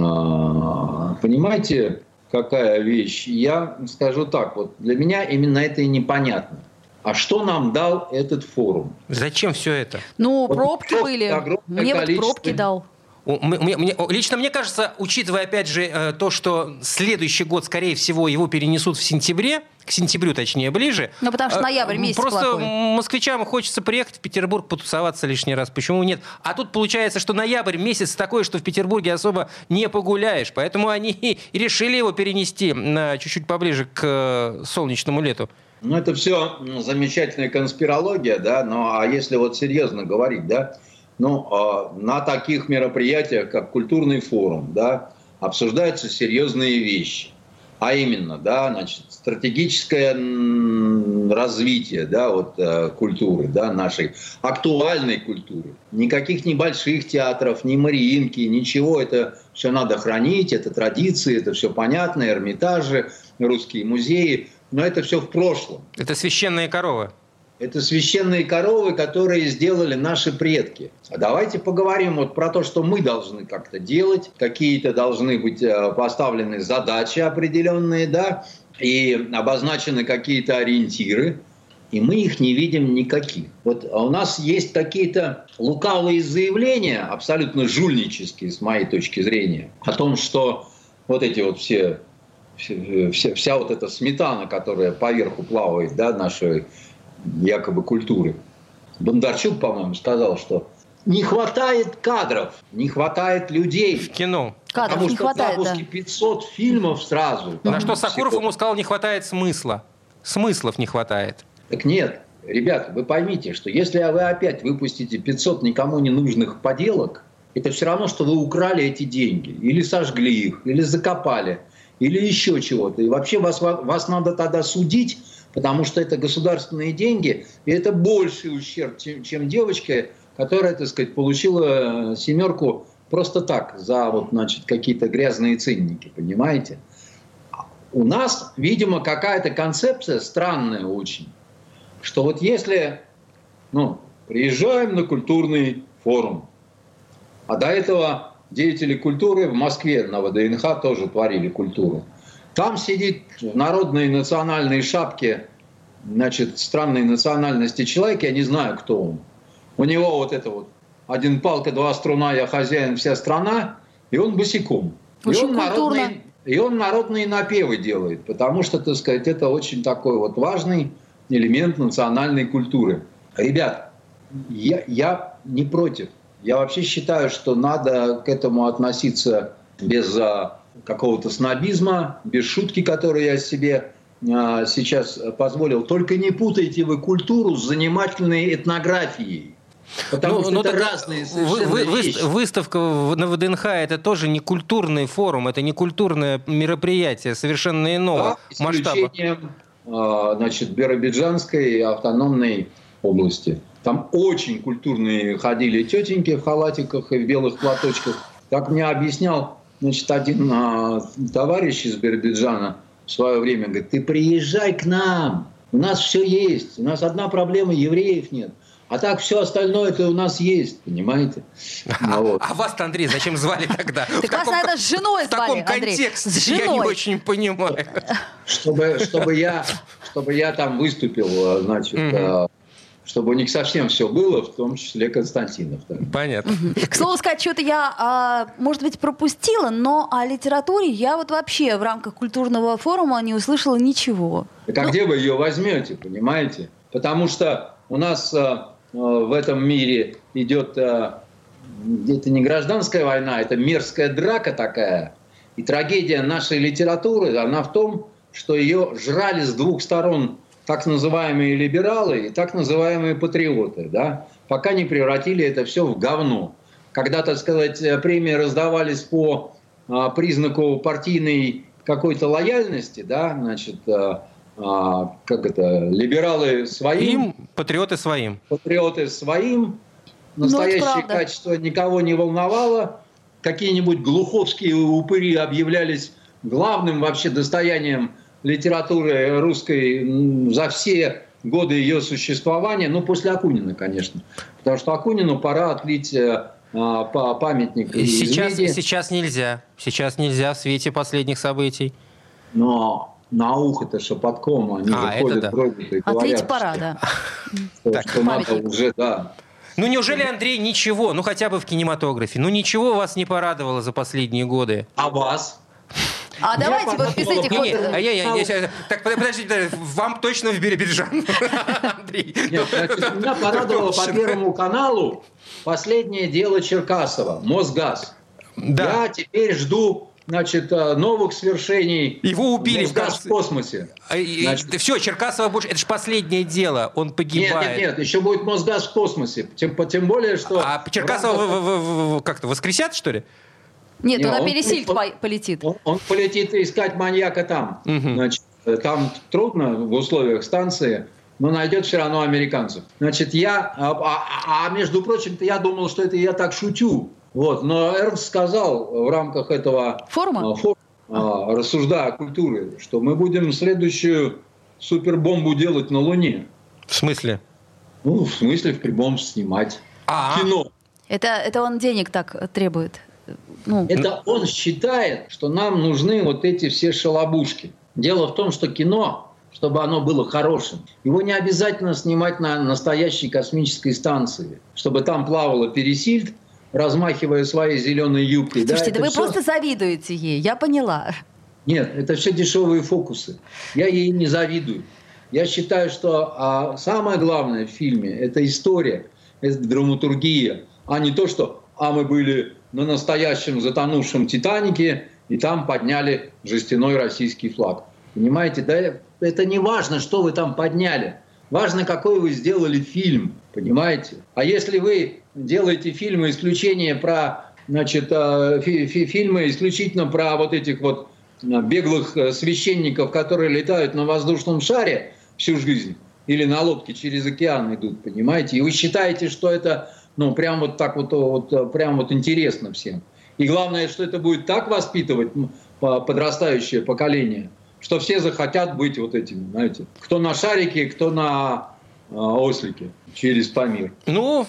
А, 0.01 1.17
понимаете, 1.23 2.03
какая 2.31 2.81
вещь? 2.81 3.27
Я 3.27 3.79
скажу 3.87 4.27
так, 4.27 4.57
вот 4.57 4.75
для 4.79 4.97
меня 4.97 5.25
именно 5.25 5.59
это 5.59 5.83
и 5.83 5.87
непонятно. 5.87 6.59
А 7.03 7.15
что 7.15 7.45
нам 7.45 7.73
дал 7.73 8.09
этот 8.13 8.45
форум? 8.45 8.95
Зачем 9.09 9.55
все 9.55 9.73
это? 9.73 9.99
Ну, 10.19 10.47
вот 10.47 10.55
пробки 10.55 10.95
были. 10.95 11.35
Мне 11.67 11.95
вот 11.95 12.17
пробки 12.17 12.53
дал. 12.53 12.85
Мне, 13.25 13.77
мне, 13.77 13.97
лично 14.09 14.37
мне 14.37 14.51
кажется, 14.51 14.95
учитывая, 14.99 15.43
опять 15.45 15.69
же, 15.69 15.85
э, 15.85 16.13
то, 16.13 16.31
что 16.31 16.77
следующий 16.83 17.45
год, 17.45 17.65
скорее 17.65 17.95
всего, 17.95 18.27
его 18.27 18.49
перенесут 18.49 18.97
в 18.97 19.03
сентябре, 19.03 19.63
к 19.85 19.93
сентябрю, 19.93 20.35
точнее, 20.35 20.73
ближе. 20.73 21.11
Ну, 21.21 21.31
потому 21.31 21.51
что 21.51 21.61
э, 21.61 21.63
ноябрь 21.63 21.99
месяц 21.99 22.17
Просто 22.17 22.41
плохой. 22.41 22.65
москвичам 22.97 23.45
хочется 23.45 23.81
приехать 23.81 24.17
в 24.17 24.19
Петербург, 24.19 24.67
потусоваться 24.67 25.29
лишний 25.29 25.55
раз. 25.55 25.71
Почему 25.71 26.03
нет? 26.03 26.21
А 26.43 26.55
тут 26.55 26.73
получается, 26.73 27.21
что 27.21 27.33
ноябрь 27.33 27.77
месяц 27.77 28.17
такой, 28.17 28.43
что 28.43 28.59
в 28.59 28.63
Петербурге 28.63 29.13
особо 29.13 29.49
не 29.69 29.89
погуляешь. 29.89 30.53
Поэтому 30.53 30.89
они 30.89 31.11
и 31.53 31.59
решили 31.59 31.97
его 31.97 32.11
перенести 32.11 32.73
на 32.73 33.19
чуть-чуть 33.19 33.47
поближе 33.47 33.85
к 33.85 34.01
э, 34.03 34.65
солнечному 34.65 35.21
лету. 35.21 35.49
Ну, 35.81 35.97
это 35.97 36.15
все 36.15 36.59
замечательная 36.79 37.49
конспирология, 37.49 38.39
да, 38.39 38.65
но 38.65 38.99
а 38.99 39.07
если 39.07 39.35
вот 39.35 39.57
серьезно 39.57 40.05
говорить, 40.05 40.47
да, 40.47 40.77
ну, 41.19 41.47
а, 41.51 41.93
на 41.97 42.21
таких 42.21 42.69
мероприятиях, 42.69 43.51
как 43.51 43.71
культурный 43.71 44.21
форум, 44.21 44.73
да, 44.75 45.13
обсуждаются 45.41 46.09
серьезные 46.09 46.79
вещи. 46.79 47.29
А 47.83 47.95
именно, 47.95 48.39
да, 48.39 48.71
значит, 48.71 49.07
стратегическое 49.09 50.13
развитие 51.35 52.07
да, 52.07 52.31
вот, 52.31 52.55
э, 52.57 52.91
культуры, 52.91 53.49
да, 53.49 53.73
нашей 53.73 54.13
актуальной 54.41 55.19
культуры. 55.19 55.75
Никаких 55.91 56.45
небольших 56.45 57.09
театров, 57.09 57.65
ни 57.65 57.75
Мариинки, 57.75 58.39
ничего. 58.43 59.03
Это 59.03 59.37
все 59.53 59.73
надо 59.73 59.99
хранить, 59.99 60.53
это 60.53 60.73
традиции, 60.73 61.39
это 61.39 61.55
все 61.55 61.71
понятно, 61.71 62.23
Эрмитажи, 62.23 63.11
русские 63.41 63.85
музеи. 63.85 64.51
Но 64.71 64.85
это 64.87 65.03
все 65.03 65.21
в 65.21 65.29
прошлом. 65.29 65.85
Это 65.97 66.15
священные 66.15 66.69
коровы. 66.69 67.11
Это 67.63 67.81
священные 67.81 68.43
коровы, 68.43 68.93
которые 68.93 69.47
сделали 69.47 69.95
наши 69.95 70.37
предки. 70.37 70.91
А 71.11 71.17
давайте 71.17 71.61
поговорим 71.61 72.17
вот 72.17 72.35
про 72.35 72.49
то, 72.49 72.65
что 72.65 72.83
мы 72.83 73.03
должны 73.03 73.47
как-то 73.47 73.79
делать. 73.79 74.33
Какие-то 74.37 74.93
должны 74.93 75.39
быть 75.39 75.63
э, 75.63 75.93
поставлены 75.93 76.59
задачи 76.59 77.21
определенные, 77.21 78.09
да, 78.09 78.45
и 78.81 79.29
обозначены 79.33 80.03
какие-то 80.03 80.57
ориентиры. 80.57 81.39
И 81.93 82.01
мы 82.01 82.17
их 82.17 82.41
не 82.41 82.53
видим 82.53 82.97
никаких. 82.97 83.45
Вот 83.63 83.85
у 83.85 84.11
нас 84.11 84.41
есть 84.41 84.73
какие-то 84.73 85.47
лукавые 85.59 86.21
заявления, 86.21 87.03
абсолютно 87.03 87.69
жульнические, 87.69 88.51
с 88.51 88.61
моей 88.61 88.87
точки 88.87 89.21
зрения, 89.21 89.71
о 89.83 89.93
том, 89.93 90.17
что 90.17 90.67
вот 91.07 91.23
эти 91.23 91.39
вот 91.39 91.61
все, 91.61 92.01
все, 92.57 93.35
вся 93.35 93.57
вот 93.57 93.71
эта 93.71 93.87
сметана, 93.87 94.49
которая 94.49 94.91
поверху 94.91 95.45
плавает, 95.45 95.95
да, 95.95 96.13
нашей 96.13 96.65
якобы 97.25 97.83
культуры. 97.83 98.37
Бондарчук, 98.99 99.59
по-моему, 99.61 99.95
сказал, 99.95 100.39
что 100.39 100.69
не 101.05 101.23
хватает 101.23 101.97
кадров, 101.97 102.55
не 102.71 102.89
хватает 102.89 103.51
людей. 103.51 103.99
В 103.99 104.11
кино. 104.11 104.55
Кадров 104.73 104.95
потому 104.95 105.11
не 105.11 105.17
что 105.17 105.25
хватает, 105.25 105.57
запуске 105.57 105.85
да. 105.85 105.91
500 105.91 106.45
фильмов 106.45 107.03
сразу. 107.03 107.59
На 107.65 107.81
что 107.81 107.95
Сакуров 107.97 108.33
ему 108.35 108.53
сказал, 108.53 108.75
не 108.75 108.85
хватает 108.85 109.25
смысла. 109.25 109.85
Смыслов 110.23 110.79
не 110.79 110.87
хватает. 110.87 111.45
Так 111.69 111.85
нет, 111.85 112.21
ребята, 112.47 112.93
вы 112.93 113.05
поймите, 113.05 113.53
что 113.55 113.69
если 113.71 113.99
вы 113.99 114.21
опять 114.21 114.63
выпустите 114.63 115.19
500 115.19 115.63
никому 115.63 115.99
не 115.99 116.11
нужных 116.11 116.61
поделок, 116.61 117.25
это 117.55 117.71
все 117.71 117.87
равно, 117.87 118.07
что 118.07 118.25
вы 118.25 118.37
украли 118.37 118.85
эти 118.85 119.03
деньги, 119.03 119.51
или 119.51 119.83
сожгли 119.83 120.33
их, 120.33 120.63
или 120.65 120.81
закопали, 120.81 121.61
или 121.99 122.19
еще 122.25 122.61
чего-то. 122.61 123.03
И 123.03 123.09
вообще 123.09 123.39
вас, 123.39 123.61
вас 123.61 124.09
надо 124.09 124.33
тогда 124.33 124.63
судить 124.63 125.19
потому 125.53 125.85
что 125.85 126.01
это 126.01 126.17
государственные 126.17 126.93
деньги, 126.93 127.47
и 127.65 127.73
это 127.73 127.93
больший 127.93 128.57
ущерб, 128.57 128.99
чем, 128.99 129.23
чем 129.23 129.49
девочка, 129.49 130.07
которая, 130.37 130.75
так 130.75 130.89
сказать, 130.89 131.15
получила 131.15 132.17
семерку 132.17 132.87
просто 133.11 133.43
так, 133.43 133.75
за 133.79 134.11
вот, 134.11 134.29
значит, 134.31 134.65
какие-то 134.65 135.09
грязные 135.09 135.57
ценники, 135.57 136.11
понимаете? 136.15 136.79
У 137.93 138.05
нас, 138.05 138.55
видимо, 138.57 139.01
какая-то 139.01 139.51
концепция 139.51 140.19
странная 140.21 140.87
очень, 140.87 141.29
что 142.01 142.23
вот 142.23 142.41
если, 142.41 143.03
ну, 143.73 143.99
приезжаем 144.29 144.95
на 144.95 145.03
культурный 145.03 145.85
форум, 146.03 146.49
а 147.47 147.57
до 147.57 147.67
этого 147.67 148.35
деятели 148.51 148.95
культуры 148.95 149.49
в 149.49 149.53
Москве 149.53 150.07
на 150.07 150.23
ВДНХ 150.23 150.81
тоже 150.81 151.09
творили 151.09 151.49
культуру. 151.49 152.05
Там 152.55 152.77
сидит 152.77 153.23
в 153.41 153.57
народной 153.57 154.09
национальной 154.09 154.83
шапке 154.83 155.47
значит, 156.11 156.59
странной 156.59 157.05
национальности 157.05 157.85
человек, 157.85 158.23
я 158.23 158.33
не 158.33 158.43
знаю, 158.43 158.77
кто 158.79 159.03
он. 159.03 159.19
У 159.77 159.85
него 159.85 160.19
вот 160.19 160.33
это 160.33 160.51
вот 160.51 160.69
один 161.07 161.41
палка, 161.41 161.73
два 161.73 161.95
струна, 161.95 162.33
я 162.33 162.47
хозяин, 162.47 162.97
вся 162.97 163.17
страна, 163.17 163.77
и 164.11 164.19
он 164.19 164.37
босиком. 164.37 164.95
Очень 165.25 165.41
и 165.41 165.45
он 165.45 165.57
культурно. 165.57 165.97
народные, 165.97 166.23
и 166.45 166.59
он 166.59 166.79
народные 166.79 167.27
напевы 167.27 167.77
делает, 167.77 168.25
потому 168.25 168.63
что, 168.63 168.79
так 168.79 168.97
сказать, 168.97 169.29
это 169.29 169.49
очень 169.49 169.83
такой 169.83 170.19
вот 170.19 170.37
важный 170.37 170.93
элемент 171.29 171.79
национальной 171.79 172.45
культуры. 172.47 173.03
Ребят, 173.37 173.93
я, 174.49 174.83
я 174.87 175.37
не 175.45 175.65
против. 175.65 176.09
Я 176.43 176.57
вообще 176.57 176.83
считаю, 176.83 177.31
что 177.31 177.55
надо 177.55 178.17
к 178.25 178.29
этому 178.29 178.67
относиться 178.67 179.55
без 179.83 180.17
а, 180.17 180.59
какого-то 180.85 181.31
снобизма, 181.31 182.21
без 182.25 182.45
шутки, 182.47 182.83
которую 182.83 183.25
я 183.25 183.37
себе 183.37 183.93
а, 184.31 184.65
сейчас 184.67 185.19
позволил. 185.37 185.83
Только 185.83 186.17
не 186.17 186.31
путайте 186.31 186.85
вы 186.85 187.01
культуру 187.01 187.57
с 187.57 187.67
занимательной 187.67 188.55
этнографией. 188.55 189.55
Потому 190.11 190.37
Ну, 190.37 190.43
что 190.43 190.51
ну 190.53 190.61
это 190.61 190.71
так, 190.71 190.81
разные 190.93 191.21
вы- 191.25 191.27
совершенно 191.27 191.67
вы- 191.69 191.85
вы- 191.85 192.03
вещи. 192.03 192.23
Выставка 192.25 192.79
на 192.79 193.27
ВДНХ 193.27 193.67
это 193.67 193.99
тоже 193.99 194.29
не 194.29 194.39
культурный 194.39 195.07
форум, 195.07 195.49
это 195.49 195.61
не 195.61 195.73
культурное 195.73 196.41
мероприятие, 196.47 197.35
совершенно 197.35 197.95
иного 197.95 198.39
За 198.55 198.65
масштаба. 198.65 199.11
а, 199.87 200.35
значит, 200.37 200.71
Биробиджанской 200.71 201.81
автономной 201.83 202.69
области. 203.03 203.61
Там 203.83 204.09
очень 204.13 204.63
культурные 204.63 205.37
ходили 205.37 205.83
тетеньки 205.83 206.37
в 206.37 206.43
халатиках 206.45 207.11
и 207.13 207.19
в 207.19 207.27
белых 207.27 207.59
платочках. 207.59 208.17
Как 208.49 208.71
мне 208.71 208.85
объяснял 208.87 209.59
значит, 209.83 210.11
один 210.11 210.51
а, 210.53 211.03
товарищ 211.35 211.85
из 211.85 211.97
Биробиджана 211.97 212.77
в 213.07 213.11
свое 213.11 213.41
время, 213.41 213.65
говорит, 213.67 213.91
ты 213.91 214.01
приезжай 214.01 214.73
к 214.73 214.87
нам, 214.87 215.49
у 215.73 215.79
нас 215.79 216.01
все 216.01 216.25
есть, 216.25 216.79
у 216.79 216.83
нас 216.85 217.03
одна 217.03 217.29
проблема, 217.29 217.75
евреев 217.75 218.31
нет. 218.33 218.51
А 218.89 218.99
так 218.99 219.21
все 219.21 219.41
остальное 219.41 219.89
это 219.89 220.07
у 220.09 220.13
нас 220.13 220.39
есть, 220.39 220.81
понимаете? 220.83 221.43
Ну, 222.01 222.23
вот. 222.23 222.43
А 222.45 222.55
вас, 222.55 222.75
Андрей, 222.79 223.07
зачем 223.09 223.37
звали 223.37 223.67
тогда? 223.67 224.05
В 224.09 224.21
Так 224.21 224.31
вас, 224.33 224.41
таком- 224.41 224.53
наверное, 224.55 224.77
с 224.77 224.89
женой 224.89 225.25
В 225.25 225.29
таком 225.29 225.47
звали, 225.63 225.81
контексте 225.81 226.55
я 226.57 226.67
не 226.67 226.81
очень 226.81 227.19
понимаю. 227.19 227.77
чтобы, 228.47 228.99
чтобы, 229.01 229.35
я, 229.35 229.65
чтобы 230.11 230.35
я 230.35 230.53
там 230.53 230.79
выступил, 230.79 231.27
э, 231.29 231.63
значит, 231.63 231.99
чтобы 233.05 233.31
у 233.31 233.33
них 233.35 233.51
совсем 233.51 233.89
все 233.89 234.09
было, 234.09 234.43
в 234.43 234.55
том 234.55 234.77
числе 234.77 235.09
Константинов. 235.09 235.81
да. 235.89 235.97
Понятно. 236.13 236.53
К 236.89 236.95
слову 236.95 237.17
сказать, 237.17 237.41
что-то 237.41 237.63
я, 237.63 237.93
а, 237.99 238.49
может 238.59 238.83
быть, 238.83 238.99
пропустила, 238.99 239.71
но 239.71 240.09
о 240.11 240.25
литературе 240.25 240.89
я 240.89 241.17
вот 241.17 241.31
вообще 241.31 241.77
в 241.77 241.83
рамках 241.83 242.15
культурного 242.15 242.77
форума 242.77 243.21
не 243.23 243.35
услышала 243.35 243.77
ничего. 243.77 244.47
Так 244.67 244.79
а 244.79 244.85
где 244.87 245.05
вы 245.05 245.17
ее 245.17 245.37
возьмете, 245.37 245.97
понимаете? 245.97 246.71
Потому 246.93 247.27
что 247.27 247.75
у 247.89 247.97
нас 247.97 248.33
э, 248.33 248.39
э, 248.39 248.63
в 248.93 249.33
этом 249.33 249.67
мире 249.67 250.17
идет 250.35 250.79
это 252.09 252.31
не 252.31 252.43
гражданская 252.43 253.05
война, 253.05 253.41
это 253.41 253.57
мерзкая 253.57 254.13
драка 254.13 254.53
такая. 254.53 255.15
И 255.57 255.63
трагедия 255.63 256.23
нашей 256.23 256.59
литературы, 256.59 257.37
она 257.37 257.63
в 257.63 257.73
том, 257.73 258.09
что 258.33 258.55
ее 258.55 258.95
жрали 258.99 259.43
с 259.43 259.53
двух 259.55 259.83
сторон 259.83 260.39
так 260.67 260.87
называемые 260.87 261.57
либералы 261.57 262.27
и 262.27 262.31
так 262.31 262.55
называемые 262.55 263.15
патриоты, 263.15 263.89
да, 263.91 264.27
пока 264.49 264.73
не 264.73 264.85
превратили 264.85 265.45
это 265.45 265.65
все 265.65 265.85
в 265.85 265.99
говно. 265.99 266.55
Когда, 266.93 267.23
так 267.23 267.39
сказать, 267.39 267.81
э, 267.83 267.99
премии 267.99 268.33
раздавались 268.33 269.01
по 269.01 269.57
а, 269.89 270.11
признаку 270.11 270.79
партийной 270.79 271.65
какой-то 271.85 272.29
лояльности, 272.29 273.03
да, 273.03 273.37
значит, 273.39 273.77
а, 273.89 274.29
а, 274.57 275.17
как 275.25 275.47
это, 275.47 275.89
либералы 275.89 276.67
своим, 276.67 277.23
Им, 277.23 277.35
патриоты 277.55 277.97
своим. 277.97 278.39
патриоты 278.49 279.09
своим, 279.09 279.81
Ну, 280.37 280.45
настоящее 280.45 280.81
правда. 280.81 281.15
качество 281.15 281.55
никого 281.55 282.01
не 282.01 282.15
волновало, 282.15 283.01
какие-нибудь 283.41 284.01
глуховские 284.01 284.75
упыри 284.77 285.35
объявлялись 285.35 286.13
главным 286.43 287.01
вообще 287.01 287.31
достоянием 287.31 288.13
литературы 288.43 289.41
русской 289.41 290.51
за 290.53 290.69
все 290.69 291.23
годы 291.45 291.75
ее 291.75 292.01
существования, 292.01 292.89
ну, 292.89 293.03
после 293.03 293.31
Акунина, 293.33 293.75
конечно. 293.75 294.21
Потому 294.59 294.79
что 294.79 294.93
Акунину 294.95 295.39
пора 295.41 295.73
отлить 295.73 296.15
э, 296.15 296.51
а, 296.73 297.05
па- 297.05 297.35
памятник 297.35 297.93
Сейчас, 297.95 298.59
меди. 298.59 298.71
сейчас 298.73 299.11
нельзя. 299.11 299.63
Сейчас 299.77 300.19
нельзя 300.19 300.55
в 300.55 300.59
свете 300.59 300.93
последних 300.93 301.39
событий. 301.39 301.93
Но 302.55 303.19
на 303.31 303.57
ухо-то 303.57 303.99
шепотком 303.99 304.75
они 304.75 304.93
А, 304.95 305.01
же 305.03 305.09
это 305.09 305.19
ходят, 305.23 305.41
да. 305.41 305.51
бродят 305.51 305.79
и 305.81 305.85
Отлить 306.05 306.05
говорят, 306.05 306.49
пора, 306.49 306.77
да. 306.77 306.99
что, 307.81 307.91
Так, 307.91 308.09
что 308.09 308.23
надо 308.23 308.55
уже, 308.57 308.93
да. 308.97 309.33
Ну 309.79 309.87
неужели, 309.87 310.23
Андрей, 310.23 310.59
ничего, 310.59 311.15
ну 311.15 311.23
хотя 311.23 311.49
бы 311.49 311.59
в 311.59 311.65
кинематографе, 311.65 312.39
ну 312.39 312.51
ничего 312.51 312.95
вас 312.95 313.17
не 313.17 313.25
порадовало 313.25 313.81
за 313.81 313.93
последние 313.93 314.45
годы? 314.45 314.87
А 314.97 315.09
вас? 315.09 315.62
А 316.41 316.55
Я 316.55 316.65
давайте 316.65 316.97
вот 316.97 317.17
не, 317.17 317.73
а 317.75 317.99
э, 317.99 318.03
я, 318.03 318.11
я, 318.13 318.35
я 318.35 318.45
щас- 318.45 318.71
так, 318.89 319.03
под- 319.03 319.15
подождите, 319.17 319.49
подождите, 319.49 319.77
вам 319.95 320.21
точно 320.21 320.51
в 320.51 320.59
Биробиджан, 320.59 321.27
Андрей. 321.83 322.35
Нет, 322.51 322.67
значит, 322.71 323.15
меня 323.17 323.35
порадовало 323.35 323.93
по 323.93 324.07
Первому 324.13 324.53
каналу 324.55 325.25
последнее 325.65 326.29
дело 326.29 326.61
Черкасова, 326.61 327.41
Мосгаз. 327.45 328.15
Да, 328.57 329.03
Я 329.05 329.09
теперь 329.09 329.55
жду 329.55 330.09
значит, 330.27 330.71
э, 330.73 330.95
новых 330.95 331.33
свершений. 331.33 332.19
Его 332.23 332.55
убили 332.55 332.85
в 332.87 332.93
конце. 332.93 333.27
в 333.27 333.29
космосе. 333.29 333.89
все, 334.79 334.95
А, 334.95 335.01
Черкасова 335.01 335.49
больше, 335.49 335.69
это 335.69 335.79
же 335.79 335.87
последнее 335.87 336.45
дело, 336.45 336.93
он 336.95 337.09
Нет, 337.09 337.17
погибает. 337.17 337.79
нет, 337.79 337.79
нет, 337.79 337.99
еще 337.99 338.21
будет 338.21 338.43
Мосгаз 338.45 338.87
в 338.87 338.93
космосе. 338.93 339.49
Тем, 339.57 339.75
тем 339.89 340.07
более, 340.07 340.37
что... 340.37 340.61
А 340.65 340.83
Черкасова 340.91 341.37
рамках- 341.37 342.25
как-то 342.25 342.47
воскресят, 342.47 342.95
что 342.95 343.11
ли? 343.11 343.23
Нет, 344.03 344.19
Не, 344.19 344.25
туда 344.25 344.41
он- 344.41 344.47
пересильд 344.47 344.89
он- 344.89 344.97
по- 344.97 345.17
полетит. 345.21 345.65
Он, 345.65 345.77
он 345.85 345.99
полетит 346.09 346.55
искать 346.55 346.97
маньяка 346.97 347.45
там. 347.45 347.81
Мгм. 347.85 348.15
Значит, 348.15 348.43
э, 348.65 348.77
там 348.77 349.11
трудно 349.31 349.75
в 349.75 349.93
условиях 349.93 350.43
станции, 350.43 351.07
но 351.39 351.51
найдет 351.51 351.87
все 351.87 351.99
равно 351.99 352.23
американцев. 352.23 352.85
Значит, 353.01 353.35
я, 353.35 353.73
а, 353.77 353.91
а- 353.93 354.67
а 354.67 354.71
между 354.71 355.03
прочим-то 355.03 355.45
я 355.45 355.59
думал, 355.59 355.89
что 355.89 356.03
это 356.03 356.17
я 356.17 356.33
так 356.33 356.53
шутю. 356.53 357.11
Вот, 357.35 357.63
но 357.63 357.97
Эрнст 357.97 358.27
сказал 358.27 359.05
в 359.05 359.09
рамках 359.11 359.51
этого 359.51 360.07
Форума? 360.11 360.53
а, 360.53 360.55
форума, 360.55 360.77
а, 361.09 361.55
рассуждая 361.55 362.09
о 362.09 362.13
культуре, 362.13 362.73
что 362.79 363.01
мы 363.01 363.17
будем 363.17 363.51
следующую 363.53 364.41
супербомбу 364.79 365.55
делать 365.55 365.91
на 365.91 365.99
Луне. 366.01 366.47
В 366.87 366.95
смысле? 366.95 367.41
Ну, 368.05 368.25
в 368.25 368.35
смысле, 368.35 368.73
в 368.75 368.81
прямом 368.81 369.17
снимать. 369.17 369.81
А, 370.07 370.39
Кино. 370.39 370.67
Это, 371.09 371.29
это 371.29 371.63
он 371.63 371.79
денег 371.79 372.11
так 372.11 372.51
требует. 372.53 373.01
Ну, 373.67 373.87
Это 373.89 374.23
он 374.27 374.47
считает, 374.47 375.27
что 375.29 375.49
нам 375.49 375.81
нужны 375.81 376.23
вот 376.23 376.45
эти 376.45 376.69
все 376.69 376.93
шалобушки. 376.93 377.73
Дело 377.95 378.27
в 378.29 378.35
том, 378.35 378.51
что 378.53 378.69
кино, 378.69 379.33
чтобы 379.53 379.83
оно 379.83 380.01
было 380.01 380.29
хорошим, 380.29 380.81
его 381.05 381.23
не 381.23 381.33
обязательно 381.33 381.95
снимать 381.95 382.41
на 382.41 382.63
настоящей 382.63 383.29
космической 383.29 383.93
станции, 383.93 384.61
чтобы 384.75 385.03
там 385.03 385.27
плавала 385.27 385.69
Пересильд, 385.69 386.33
размахивая 386.73 387.45
своей 387.45 387.79
зеленой 387.79 388.25
юбкой. 388.25 388.67
слушайте, 388.67 388.91
да, 388.93 388.97
это 388.97 389.01
вы 389.03 389.11
всё- 389.11 389.23
просто 389.23 389.43
завидуете 389.43 390.15
ей, 390.15 390.41
я 390.41 390.57
поняла. 390.57 391.13
Нет, 391.67 391.93
это 391.95 392.15
все 392.15 392.33
дешевые 392.33 392.83
фокусы. 392.83 393.39
Я 393.75 393.87
ей 393.87 394.11
не 394.11 394.27
завидую. 394.27 394.83
Я 395.31 395.47
считаю, 395.47 395.91
что 395.91 396.35
а, 396.37 396.77
самое 396.77 397.19
главное 397.19 397.67
в 397.67 397.71
фильме– 397.71 398.11
это 398.11 398.45
история, 398.45 399.07
это 399.41 399.59
драматургия, 399.59 400.65
а 400.87 400.99
не 400.99 401.11
то, 401.13 401.27
что 401.27 401.63
«а 401.77 401.93
мы 401.93 402.05
были 402.05 402.55
на 402.73 402.85
настоящем 402.85 403.61
затонувшем 403.61 404.27
«Титанике», 404.27 405.09
и 405.29 405.39
там 405.39 405.67
подняли 405.67 406.33
жестяной 406.45 406.97
российский 406.97 407.49
флаг». 407.49 407.85
Понимаете, 408.15 408.63
да 408.63 408.95
это 409.21 409.45
не 409.47 409.59
важно, 409.59 410.01
что 410.01 410.23
вы 410.23 410.33
там 410.33 410.55
подняли. 410.55 411.17
Важно, 411.51 411.85
какой 411.85 412.21
вы 412.21 412.31
сделали 412.31 412.81
фильм, 412.81 413.35
понимаете? 413.55 414.17
А 414.35 414.45
если 414.45 414.79
вы 414.79 415.21
делаете 415.35 415.93
фильмы 415.93 416.31
исключение 416.31 416.95
про, 416.95 417.53
значит, 417.69 418.09
э, 418.11 418.61
фи- 418.65 418.87
фи- 418.87 419.07
фильмы 419.07 419.49
исключительно 419.49 420.07
про 420.07 420.37
вот 420.37 420.53
этих 420.53 420.81
вот 420.81 421.09
э, 421.43 421.47
беглых 421.63 422.17
э, 422.17 422.33
священников, 422.33 423.11
которые 423.11 423.51
летают 423.51 423.95
на 423.95 424.05
воздушном 424.05 424.61
шаре 424.61 425.15
всю 425.37 425.59
жизнь 425.59 425.97
или 426.27 426.45
на 426.45 426.61
лодке 426.61 426.95
через 426.95 427.27
океан 427.27 427.75
идут, 427.75 428.03
понимаете? 428.03 428.57
И 428.57 428.61
вы 428.61 428.71
считаете, 428.71 429.29
что 429.29 429.51
это, 429.51 429.91
ну, 430.17 430.35
прям 430.35 430.61
вот 430.61 430.77
так 430.77 430.97
вот, 430.97 431.13
вот 431.13 431.73
прям 431.73 431.97
вот 431.97 432.13
интересно 432.13 432.73
всем. 432.73 433.03
И 433.39 433.47
главное, 433.47 433.89
что 433.89 434.05
это 434.05 434.19
будет 434.19 434.47
так 434.47 434.69
воспитывать 434.69 435.31
подрастающее 435.81 436.83
поколение, 436.83 437.51
что 437.81 437.99
все 437.99 438.21
захотят 438.21 438.77
быть 438.77 438.99
вот 438.99 439.15
этими, 439.15 439.51
знаете, 439.51 439.87
кто 440.01 440.19
на 440.19 440.35
шарике, 440.35 440.87
кто 440.87 441.11
на 441.11 441.71
э, 442.11 442.15
ослике 442.15 442.91
через 443.15 443.49
Памир. 443.49 443.93
ну, 444.07 444.47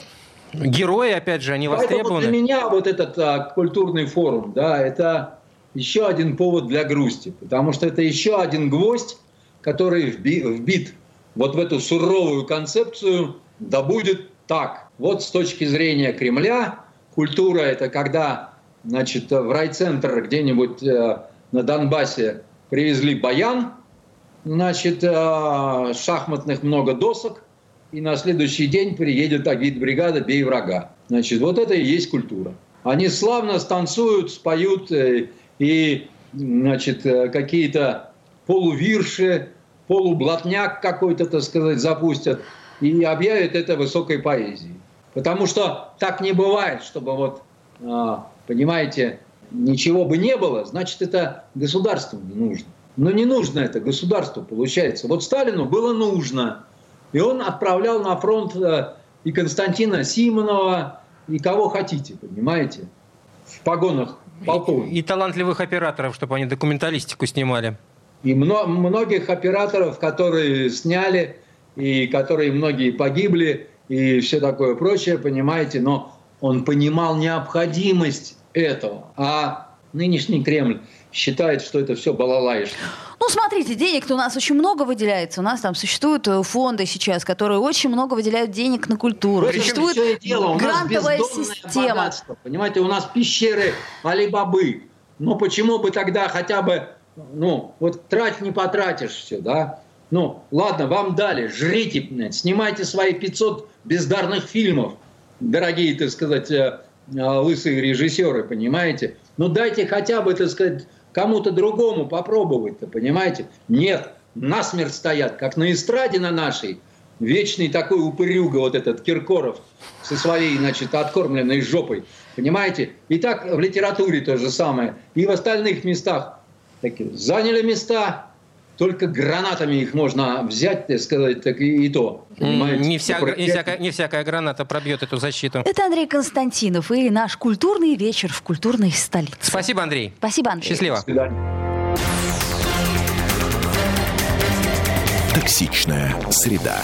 герои, 0.54 1.12
опять 1.12 1.42
же, 1.42 1.54
они 1.54 1.68
Поэтому 1.68 1.88
для 1.88 2.04
востребованы. 2.04 2.38
меня 2.38 2.70
вот 2.70 2.88
этот 2.88 3.18
а, 3.18 3.40
культурный 3.40 4.06
форум, 4.06 4.54
да, 4.54 4.78
это 4.78 5.40
еще 5.74 6.06
один 6.06 6.38
повод 6.38 6.68
для 6.68 6.84
грусти, 6.84 7.32
потому 7.32 7.74
что 7.74 7.88
это 7.88 8.02
еще 8.02 8.40
один 8.40 8.70
гвоздь, 8.70 9.18
который 9.62 10.12
вби- 10.12 10.48
вбит 10.48 10.94
вот 11.36 11.56
в 11.56 11.60
эту 11.60 11.80
суровую 11.80 12.46
концепцию, 12.46 13.38
да 13.60 13.82
будет 13.82 14.30
так. 14.46 14.90
Вот 15.00 15.24
с 15.24 15.32
точки 15.32 15.66
зрения 15.66 16.14
Кремля 16.14 16.80
культура– 17.16 17.60
это 17.62 17.90
когда 17.90 18.54
значит, 18.84 19.32
в 19.32 19.52
райцентр 19.52 20.22
где-нибудь 20.22 20.84
э, 20.84 21.18
на 21.52 21.64
Донбассе 21.64 22.44
привезли 22.70 23.16
баян, 23.16 23.74
значит, 24.46 25.04
э, 25.04 25.94
шахматных 25.94 26.64
много 26.64 26.94
досок, 26.94 27.44
и 27.92 28.02
на 28.02 28.16
следующий 28.16 28.68
день 28.68 28.96
приедет 28.96 29.48
агитбригада 29.48 30.22
«Бей 30.22 30.44
врага». 30.44 30.92
Значит, 31.08 31.40
вот 31.42 31.60
это 31.60 31.74
и 31.74 31.84
есть 31.84 32.10
культура. 32.10 32.54
Они 32.84 33.08
славно 33.08 33.60
станцуют, 33.60 34.32
споют 34.32 34.92
э, 34.92 35.30
и 35.60 36.08
значит, 36.34 37.04
какие-то 37.04 38.12
полувирши, 38.46 39.50
полублатняк 39.88 40.82
какой-то, 40.82 41.26
так 41.26 41.42
сказать, 41.42 41.80
запустят 41.80 42.42
и 42.82 43.04
объявят 43.04 43.56
это 43.56 43.76
высокой 43.76 44.20
поэзией. 44.20 44.76
Потому 45.14 45.46
что 45.46 45.94
так 46.00 46.22
не 46.22 46.32
бывает, 46.32 46.84
чтобы 46.84 47.16
вот, 47.16 47.44
а, 47.84 48.28
понимаете, 48.48 49.20
ничего 49.52 50.06
бы 50.06 50.18
не 50.18 50.36
было, 50.38 50.66
значит, 50.66 51.02
это 51.02 51.46
государству 51.56 52.20
не 52.20 52.36
нужно. 52.36 52.68
Но 52.96 53.12
не 53.12 53.26
нужно 53.26 53.60
это 53.60 53.80
государству, 53.80 54.44
получается. 54.44 55.08
Вот 55.08 55.24
Сталину 55.24 55.66
было 55.66 55.94
нужно. 55.94 56.66
И 57.12 57.20
он 57.20 57.42
отправлял 57.42 58.00
на 58.02 58.16
фронт 58.18 58.56
э, 58.56 58.94
и 59.24 59.32
Константина 59.32 60.04
Симонова, 60.04 61.02
и 61.28 61.40
кого 61.40 61.70
хотите, 61.70 62.16
понимаете, 62.16 62.88
в 63.46 63.62
погонах 63.62 64.18
полковника. 64.46 64.90
И, 64.94 65.00
и 65.00 65.02
талантливых 65.02 65.60
операторов, 65.60 66.16
чтобы 66.16 66.36
они 66.36 66.46
документалистику 66.46 67.26
снимали. 67.26 67.78
И 68.24 68.34
мно, 68.34 68.66
многих 68.66 69.30
операторов, 69.30 70.00
которые 70.00 70.70
сняли, 70.70 71.38
и 71.76 72.08
которые 72.08 72.52
многие 72.52 72.92
погибли, 72.92 73.70
и 73.88 74.20
все 74.22 74.40
такое 74.40 74.76
прочее, 74.76 75.18
понимаете, 75.18 75.82
но 75.82 76.18
он 76.42 76.66
понимал 76.66 77.16
необходимость 77.18 78.38
этого. 78.54 79.12
А 79.16 79.76
нынешний 79.94 80.44
Кремль 80.44 80.82
считает, 81.12 81.62
что 81.62 81.80
это 81.80 81.96
все 81.96 82.14
балалаишно. 82.14 82.78
Ну, 83.20 83.30
смотрите, 83.30 83.76
денег 83.76 84.06
у 84.10 84.16
нас 84.16 84.36
очень 84.36 84.56
много 84.56 84.84
выделяется. 84.84 85.40
У 85.40 85.44
нас 85.44 85.62
там 85.62 85.76
существуют 85.76 86.28
э, 86.28 86.44
фонды 86.44 86.86
сейчас, 86.86 87.24
которые 87.24 87.60
очень 87.60 87.90
много 87.90 88.16
выделяют 88.16 88.52
денег 88.52 88.90
на 88.90 88.98
культуру. 88.98 89.48
Причем 89.48 89.62
Существует 89.62 90.20
дело, 90.20 90.58
грантовая 90.58 91.20
система. 91.20 91.90
Богатство, 91.90 92.36
понимаете, 92.44 92.82
у 92.82 92.88
нас 92.88 93.08
пещеры 93.14 93.74
Алибабы. 94.04 94.84
Но 95.20 95.36
почему 95.36 95.80
бы 95.80 95.92
тогда 95.92 96.28
хотя 96.28 96.62
бы, 96.62 96.90
ну, 97.16 97.76
вот 97.80 98.10
трать 98.10 98.42
не 98.42 98.52
потратишь 98.52 99.12
все, 99.12 99.40
да? 99.40 99.83
Ну, 100.14 100.44
ладно, 100.52 100.86
вам 100.86 101.16
дали, 101.16 101.48
жрите, 101.48 102.30
снимайте 102.32 102.86
свои 102.86 103.14
500 103.14 103.68
бездарных 103.84 104.44
фильмов, 104.44 104.94
дорогие, 105.40 105.96
так 105.96 106.12
сказать, 106.12 106.52
э, 106.52 106.82
э, 107.12 107.20
лысые 107.20 107.82
режиссеры, 107.82 108.44
понимаете? 108.44 109.18
Ну, 109.38 109.48
дайте 109.50 109.88
хотя 109.88 110.22
бы, 110.22 110.36
так 110.36 110.52
сказать, 110.52 110.86
кому-то 111.14 111.50
другому 111.50 112.06
попробовать-то, 112.06 112.86
понимаете? 112.86 113.48
Нет, 113.68 114.12
насмерть 114.36 114.94
стоят, 114.94 115.38
как 115.38 115.58
на 115.58 115.72
эстраде 115.72 116.20
на 116.20 116.30
нашей, 116.30 116.80
вечный 117.20 117.70
такой 117.70 118.00
упырюга 118.00 118.58
вот 118.58 118.76
этот 118.76 119.02
Киркоров 119.02 119.62
со 120.04 120.16
своей, 120.16 120.56
значит, 120.60 120.94
откормленной 120.94 121.62
жопой, 121.62 122.04
понимаете? 122.36 122.92
И 123.10 123.18
так 123.18 123.52
в 123.52 123.60
литературе 123.60 124.22
то 124.22 124.38
же 124.38 124.52
самое, 124.52 124.94
и 125.16 125.26
в 125.26 125.32
остальных 125.32 125.84
местах. 125.84 126.40
Такие, 126.82 127.10
заняли 127.18 127.64
места, 127.64 128.28
только 128.78 129.08
гранатами 129.08 129.76
их 129.76 129.94
можно 129.94 130.44
взять, 130.44 130.88
так 130.88 131.00
сказать, 131.00 131.42
так 131.44 131.60
и, 131.60 131.86
и 131.86 131.90
то. 131.90 132.26
Не, 132.38 132.98
вся, 132.98 133.20
не, 133.20 133.48
всякая, 133.48 133.78
не 133.78 133.92
всякая 133.92 134.24
граната 134.24 134.66
пробьет 134.66 135.04
эту 135.04 135.18
защиту. 135.18 135.60
Это 135.60 135.86
Андрей 135.86 136.08
Константинов 136.08 136.92
и 136.92 137.10
наш 137.10 137.38
культурный 137.38 137.96
вечер 137.96 138.32
в 138.32 138.42
культурной 138.42 138.92
столице. 138.92 139.38
Спасибо, 139.42 139.84
Андрей. 139.84 140.14
Спасибо, 140.18 140.52
Андрей. 140.52 140.70
Счастливо. 140.70 140.98
До 140.98 141.02
свидания. 141.04 141.64
Токсичная 145.34 146.16
среда. 146.32 146.82